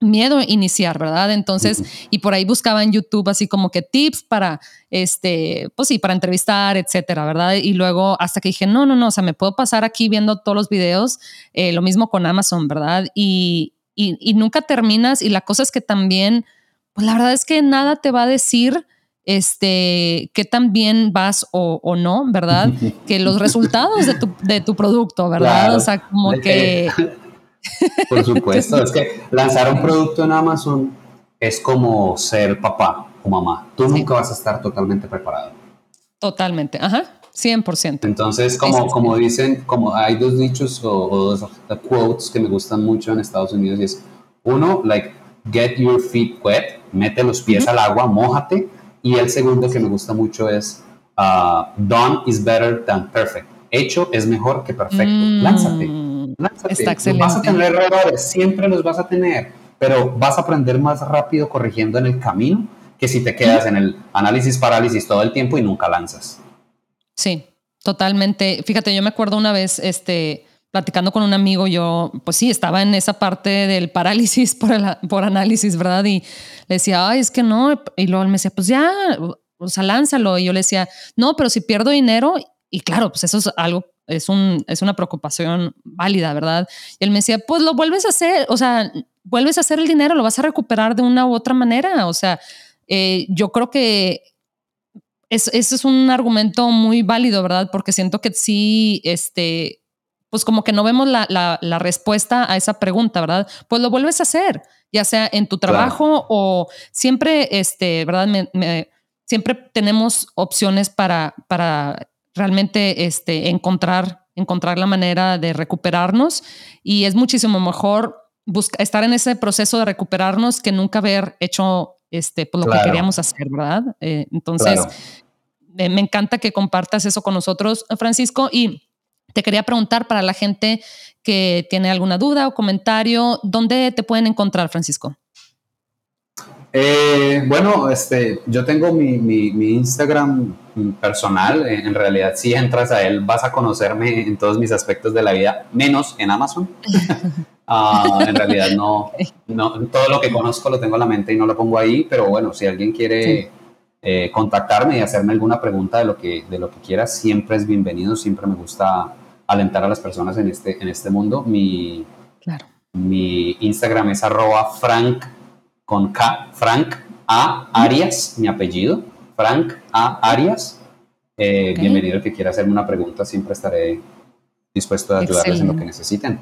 miedo 0.00 0.40
iniciar, 0.46 0.98
¿verdad? 0.98 1.32
Entonces, 1.32 1.82
y 2.10 2.18
por 2.18 2.34
ahí 2.34 2.44
buscaba 2.44 2.82
en 2.82 2.92
YouTube 2.92 3.28
así 3.28 3.48
como 3.48 3.70
que 3.70 3.82
tips 3.82 4.22
para, 4.22 4.60
este, 4.90 5.68
pues 5.74 5.88
sí, 5.88 5.98
para 5.98 6.14
entrevistar, 6.14 6.76
etcétera, 6.76 7.24
¿verdad? 7.24 7.54
Y 7.54 7.72
luego 7.72 8.16
hasta 8.20 8.40
que 8.40 8.50
dije, 8.50 8.66
no, 8.66 8.86
no, 8.86 8.96
no, 8.96 9.08
o 9.08 9.10
sea, 9.10 9.24
me 9.24 9.34
puedo 9.34 9.56
pasar 9.56 9.84
aquí 9.84 10.08
viendo 10.08 10.38
todos 10.38 10.56
los 10.56 10.68
videos, 10.68 11.18
eh, 11.52 11.72
lo 11.72 11.82
mismo 11.82 12.08
con 12.08 12.26
Amazon, 12.26 12.68
¿verdad? 12.68 13.06
Y, 13.14 13.74
y, 13.94 14.16
y, 14.20 14.34
nunca 14.34 14.62
terminas 14.62 15.22
y 15.22 15.28
la 15.28 15.40
cosa 15.40 15.62
es 15.62 15.70
que 15.70 15.80
también, 15.80 16.44
pues 16.92 17.06
la 17.06 17.14
verdad 17.14 17.32
es 17.32 17.44
que 17.44 17.62
nada 17.62 17.96
te 17.96 18.10
va 18.10 18.24
a 18.24 18.26
decir 18.26 18.86
este, 19.24 20.30
qué 20.34 20.44
tan 20.44 20.72
bien 20.72 21.12
vas 21.12 21.46
o, 21.52 21.96
no, 21.96 22.24
¿verdad? 22.30 22.70
que 23.06 23.18
los 23.18 23.38
resultados 23.38 24.06
de 24.06 24.14
tu, 24.14 24.28
de 24.42 24.60
tu 24.60 24.74
producto, 24.74 25.28
¿verdad? 25.28 25.76
O 25.76 25.80
sea, 25.80 26.00
como 26.08 26.32
que... 26.32 26.90
Por 28.10 28.22
supuesto, 28.24 28.82
es 28.82 28.92
que 28.92 29.22
lanzar 29.30 29.72
un 29.72 29.80
producto 29.80 30.22
en 30.24 30.32
Amazon 30.32 30.92
es 31.40 31.60
como 31.60 32.16
ser 32.18 32.60
papá 32.60 33.06
o 33.22 33.28
mamá. 33.28 33.68
Tú 33.74 33.88
nunca 33.88 34.14
vas 34.14 34.30
a 34.30 34.34
estar 34.34 34.60
totalmente 34.60 35.08
preparado. 35.08 35.52
Totalmente, 36.18 36.78
ajá, 36.80 37.04
100%. 37.34 38.04
Entonces, 38.04 38.58
como, 38.58 38.86
como 38.88 39.16
dicen, 39.16 39.62
como 39.66 39.94
hay 39.94 40.16
dos 40.16 40.38
dichos 40.38 40.80
o, 40.84 41.36
dos 41.36 41.50
quotes 41.88 42.30
que 42.30 42.40
me 42.40 42.48
gustan 42.48 42.84
mucho 42.84 43.12
en 43.12 43.20
Estados 43.20 43.52
Unidos 43.52 43.80
y 43.80 43.84
es, 43.84 44.02
uno, 44.42 44.82
like, 44.84 45.12
get 45.50 45.76
your 45.76 46.00
feet 46.00 46.38
wet, 46.44 46.80
mete 46.92 47.22
los 47.22 47.42
pies 47.42 47.66
al 47.66 47.78
agua, 47.78 48.06
mójate, 48.06 48.68
y 49.04 49.18
el 49.18 49.28
segundo 49.28 49.70
que 49.70 49.78
me 49.78 49.88
gusta 49.88 50.14
mucho 50.14 50.48
es 50.48 50.82
uh, 51.18 51.66
Done 51.76 52.22
is 52.26 52.42
better 52.42 52.84
than 52.86 53.10
perfect. 53.10 53.46
Hecho 53.70 54.08
es 54.12 54.26
mejor 54.26 54.64
que 54.64 54.72
perfecto. 54.72 55.12
Mm, 55.12 55.42
lánzate. 55.42 55.86
Lánzate. 56.38 56.72
Está 56.72 56.92
excelente. 56.92 57.22
Vas 57.22 57.36
a 57.36 57.42
tener 57.42 57.74
errores, 57.74 58.22
siempre 58.22 58.66
los 58.66 58.82
vas 58.82 58.98
a 58.98 59.06
tener, 59.06 59.52
pero 59.78 60.10
vas 60.16 60.38
a 60.38 60.40
aprender 60.40 60.78
más 60.78 61.06
rápido 61.06 61.50
corrigiendo 61.50 61.98
en 61.98 62.06
el 62.06 62.18
camino 62.18 62.66
que 62.98 63.06
si 63.06 63.22
te 63.22 63.36
quedas 63.36 63.66
en 63.66 63.76
el 63.76 63.96
análisis 64.14 64.56
parálisis 64.56 65.06
todo 65.06 65.20
el 65.22 65.32
tiempo 65.32 65.58
y 65.58 65.62
nunca 65.62 65.86
lanzas. 65.86 66.40
Sí, 67.14 67.44
totalmente. 67.82 68.62
Fíjate, 68.64 68.94
yo 68.94 69.02
me 69.02 69.10
acuerdo 69.10 69.36
una 69.36 69.52
vez, 69.52 69.80
este, 69.80 70.46
platicando 70.74 71.12
con 71.12 71.22
un 71.22 71.32
amigo, 71.32 71.68
yo, 71.68 72.10
pues 72.24 72.36
sí, 72.36 72.50
estaba 72.50 72.82
en 72.82 72.96
esa 72.96 73.12
parte 73.12 73.48
del 73.48 73.90
parálisis 73.90 74.54
por, 74.56 74.72
por 75.08 75.22
análisis, 75.22 75.76
¿verdad? 75.76 76.04
Y 76.04 76.18
le 76.66 76.74
decía, 76.74 77.08
ay, 77.08 77.20
es 77.20 77.30
que 77.30 77.44
no. 77.44 77.80
Y 77.96 78.08
luego 78.08 78.24
él 78.24 78.28
me 78.28 78.34
decía, 78.34 78.50
pues 78.50 78.66
ya, 78.66 78.90
o 79.56 79.68
sea, 79.68 79.84
lánzalo. 79.84 80.36
Y 80.36 80.46
yo 80.46 80.52
le 80.52 80.58
decía, 80.58 80.88
no, 81.14 81.36
pero 81.36 81.48
si 81.48 81.60
pierdo 81.60 81.90
dinero, 81.90 82.34
y 82.70 82.80
claro, 82.80 83.12
pues 83.12 83.22
eso 83.22 83.38
es 83.38 83.50
algo, 83.56 83.86
es, 84.08 84.28
un, 84.28 84.64
es 84.66 84.82
una 84.82 84.96
preocupación 84.96 85.76
válida, 85.84 86.34
¿verdad? 86.34 86.66
Y 86.98 87.04
él 87.04 87.10
me 87.10 87.18
decía, 87.18 87.38
pues 87.38 87.62
lo 87.62 87.74
vuelves 87.74 88.04
a 88.04 88.08
hacer, 88.08 88.44
o 88.48 88.56
sea, 88.56 88.90
vuelves 89.22 89.56
a 89.58 89.60
hacer 89.60 89.78
el 89.78 89.86
dinero, 89.86 90.16
lo 90.16 90.24
vas 90.24 90.40
a 90.40 90.42
recuperar 90.42 90.96
de 90.96 91.02
una 91.02 91.24
u 91.24 91.34
otra 91.34 91.54
manera. 91.54 92.08
O 92.08 92.14
sea, 92.14 92.40
eh, 92.88 93.26
yo 93.28 93.52
creo 93.52 93.70
que 93.70 94.22
ese 95.30 95.56
es 95.56 95.84
un 95.84 96.10
argumento 96.10 96.68
muy 96.70 97.02
válido, 97.02 97.44
¿verdad? 97.44 97.68
Porque 97.70 97.92
siento 97.92 98.20
que 98.20 98.32
sí, 98.32 99.00
este, 99.04 99.83
pues 100.34 100.44
como 100.44 100.64
que 100.64 100.72
no 100.72 100.82
vemos 100.82 101.06
la, 101.06 101.28
la, 101.28 101.78
respuesta 101.78 102.50
a 102.50 102.56
esa 102.56 102.80
pregunta, 102.80 103.20
¿verdad? 103.20 103.46
Pues 103.68 103.80
lo 103.80 103.88
vuelves 103.88 104.18
a 104.18 104.24
hacer, 104.24 104.62
ya 104.90 105.04
sea 105.04 105.30
en 105.32 105.46
tu 105.46 105.58
trabajo 105.58 106.26
o 106.28 106.66
siempre, 106.90 107.56
este, 107.56 108.04
¿verdad? 108.04 108.48
siempre 109.26 109.54
tenemos 109.54 110.26
opciones 110.34 110.90
para, 110.90 111.36
para 111.46 112.08
realmente 112.34 113.04
este, 113.06 113.48
encontrar, 113.48 114.26
encontrar 114.34 114.76
la 114.76 114.86
manera 114.86 115.38
de 115.38 115.52
recuperarnos 115.52 116.42
y 116.82 117.04
es 117.04 117.14
muchísimo 117.14 117.60
mejor 117.60 118.16
buscar, 118.44 118.82
estar 118.82 119.04
en 119.04 119.12
ese 119.12 119.36
proceso 119.36 119.78
de 119.78 119.84
recuperarnos 119.84 120.60
que 120.60 120.72
nunca 120.72 120.98
haber 120.98 121.36
hecho 121.38 121.94
este, 122.10 122.44
pues, 122.44 122.66
lo 122.66 122.72
que 122.72 122.80
queríamos 122.82 123.20
hacer, 123.20 123.46
¿verdad? 123.48 123.84
Eh, 124.00 124.26
entonces, 124.32 124.80
me 125.68 126.00
encanta 126.00 126.38
que 126.38 126.50
compartas 126.50 127.04
eso 127.04 127.22
con 127.22 127.34
nosotros, 127.34 127.84
Francisco, 127.96 128.48
y 128.50 128.82
te 129.34 129.42
quería 129.42 129.62
preguntar 129.62 130.06
para 130.06 130.22
la 130.22 130.32
gente 130.32 130.80
que 131.22 131.66
tiene 131.68 131.90
alguna 131.90 132.16
duda 132.16 132.48
o 132.48 132.54
comentario, 132.54 133.40
¿dónde 133.42 133.92
te 133.92 134.02
pueden 134.02 134.26
encontrar, 134.26 134.70
Francisco? 134.70 135.16
Eh, 136.76 137.44
bueno, 137.46 137.88
este, 137.88 138.40
yo 138.46 138.64
tengo 138.64 138.92
mi, 138.92 139.18
mi, 139.18 139.74
Instagram 139.74 140.56
personal. 141.00 141.66
En 141.68 141.94
realidad, 141.94 142.32
si 142.34 142.52
entras 142.52 142.90
a 142.90 143.02
él, 143.02 143.20
vas 143.20 143.44
a 143.44 143.52
conocerme 143.52 144.22
en 144.22 144.36
todos 144.36 144.58
mis 144.58 144.72
aspectos 144.72 145.14
de 145.14 145.22
la 145.22 145.32
vida, 145.32 145.66
menos 145.72 146.14
en 146.18 146.30
Amazon. 146.30 146.68
Ah, 147.66 148.22
en 148.28 148.34
realidad, 148.34 148.72
no, 148.76 149.10
no, 149.46 149.72
todo 149.86 150.10
lo 150.10 150.20
que 150.20 150.30
conozco 150.30 150.68
lo 150.68 150.78
tengo 150.78 150.96
en 150.96 151.00
la 151.00 151.06
mente 151.06 151.32
y 151.32 151.36
no 151.36 151.46
lo 151.46 151.56
pongo 151.56 151.78
ahí. 151.78 152.06
Pero 152.10 152.26
bueno, 152.26 152.52
si 152.52 152.66
alguien 152.66 152.92
quiere 152.92 153.50
eh, 154.02 154.30
contactarme 154.30 154.98
y 154.98 155.00
hacerme 155.00 155.32
alguna 155.32 155.62
pregunta 155.62 155.96
de 155.96 156.04
lo 156.04 156.14
que 156.18 156.44
de 156.50 156.58
lo 156.58 156.70
que 156.70 156.78
quiera, 156.80 157.06
siempre 157.06 157.56
es 157.56 157.66
bienvenido. 157.66 158.16
Siempre 158.16 158.46
me 158.46 158.54
gusta 158.54 159.14
alentar 159.46 159.84
a 159.84 159.88
las 159.88 160.00
personas 160.00 160.36
en 160.38 160.48
este 160.48 160.82
en 160.82 160.88
este 160.88 161.10
mundo. 161.10 161.42
Mi 161.42 162.04
claro. 162.40 162.66
mi 162.92 163.56
Instagram 163.60 164.10
es 164.10 164.22
arroba 164.24 164.70
frank 164.72 165.24
con 165.84 166.12
K, 166.12 166.50
Frank 166.52 166.96
A. 167.26 167.68
Arias, 167.72 168.36
mi 168.38 168.48
apellido, 168.48 169.02
Frank 169.36 169.74
A. 169.92 170.18
Arias. 170.30 170.80
Eh, 171.36 171.74
bienvenido 171.78 172.16
el 172.16 172.22
que 172.22 172.32
quiera 172.32 172.50
hacerme 172.50 172.72
una 172.72 172.86
pregunta, 172.86 173.24
siempre 173.24 173.52
estaré 173.54 174.00
dispuesto 174.72 175.14
a 175.14 175.20
ayudarles 175.20 175.60
en 175.60 175.66
lo 175.66 175.76
que 175.76 175.84
necesiten. 175.84 176.40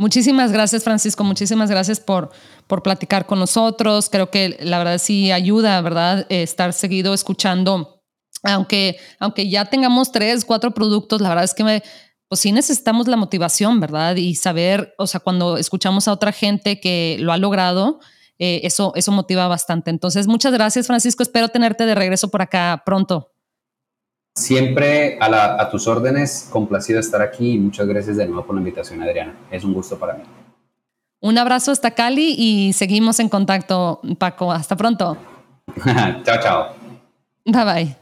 Muchísimas 0.00 0.50
gracias, 0.50 0.82
Francisco. 0.82 1.24
Muchísimas 1.24 1.70
gracias 1.70 2.00
por, 2.00 2.30
por 2.66 2.82
platicar 2.82 3.26
con 3.26 3.38
nosotros. 3.38 4.08
Creo 4.10 4.30
que 4.30 4.56
la 4.60 4.78
verdad 4.78 4.96
sí 4.96 5.30
ayuda, 5.30 5.80
¿verdad? 5.82 6.26
Eh, 6.30 6.42
estar 6.42 6.72
seguido 6.72 7.12
escuchando. 7.12 7.99
Aunque, 8.42 8.98
aunque 9.18 9.48
ya 9.48 9.66
tengamos 9.66 10.12
tres, 10.12 10.44
cuatro 10.44 10.72
productos, 10.72 11.20
la 11.20 11.28
verdad 11.28 11.44
es 11.44 11.54
que 11.54 11.64
me, 11.64 11.82
pues 12.28 12.40
sí 12.40 12.52
necesitamos 12.52 13.08
la 13.08 13.16
motivación, 13.16 13.80
¿verdad? 13.80 14.16
Y 14.16 14.34
saber, 14.36 14.94
o 14.98 15.06
sea, 15.06 15.20
cuando 15.20 15.56
escuchamos 15.56 16.08
a 16.08 16.12
otra 16.12 16.32
gente 16.32 16.80
que 16.80 17.16
lo 17.20 17.32
ha 17.32 17.36
logrado, 17.36 18.00
eh, 18.38 18.60
eso, 18.64 18.92
eso 18.94 19.12
motiva 19.12 19.48
bastante. 19.48 19.90
Entonces, 19.90 20.26
muchas 20.26 20.52
gracias, 20.52 20.86
Francisco. 20.86 21.22
Espero 21.22 21.48
tenerte 21.48 21.84
de 21.86 21.94
regreso 21.94 22.30
por 22.30 22.40
acá 22.40 22.82
pronto. 22.86 23.32
Siempre 24.34 25.18
a, 25.20 25.68
tus 25.70 25.86
órdenes, 25.86 26.48
complacido 26.50 27.00
estar 27.00 27.20
aquí 27.20 27.52
y 27.52 27.58
muchas 27.58 27.86
gracias 27.86 28.16
de 28.16 28.26
nuevo 28.26 28.46
por 28.46 28.54
la 28.54 28.60
invitación, 28.60 29.02
Adriana. 29.02 29.34
Es 29.50 29.64
un 29.64 29.74
gusto 29.74 29.98
para 29.98 30.14
mí. 30.14 30.22
Un 31.20 31.36
abrazo 31.36 31.72
hasta 31.72 31.90
Cali 31.90 32.34
y 32.38 32.72
seguimos 32.72 33.20
en 33.20 33.28
contacto, 33.28 34.00
Paco. 34.18 34.52
Hasta 34.52 34.76
pronto. 34.76 35.18
chao, 36.24 36.40
chao. 36.40 36.66
Bye 37.44 37.64
bye. 37.64 37.96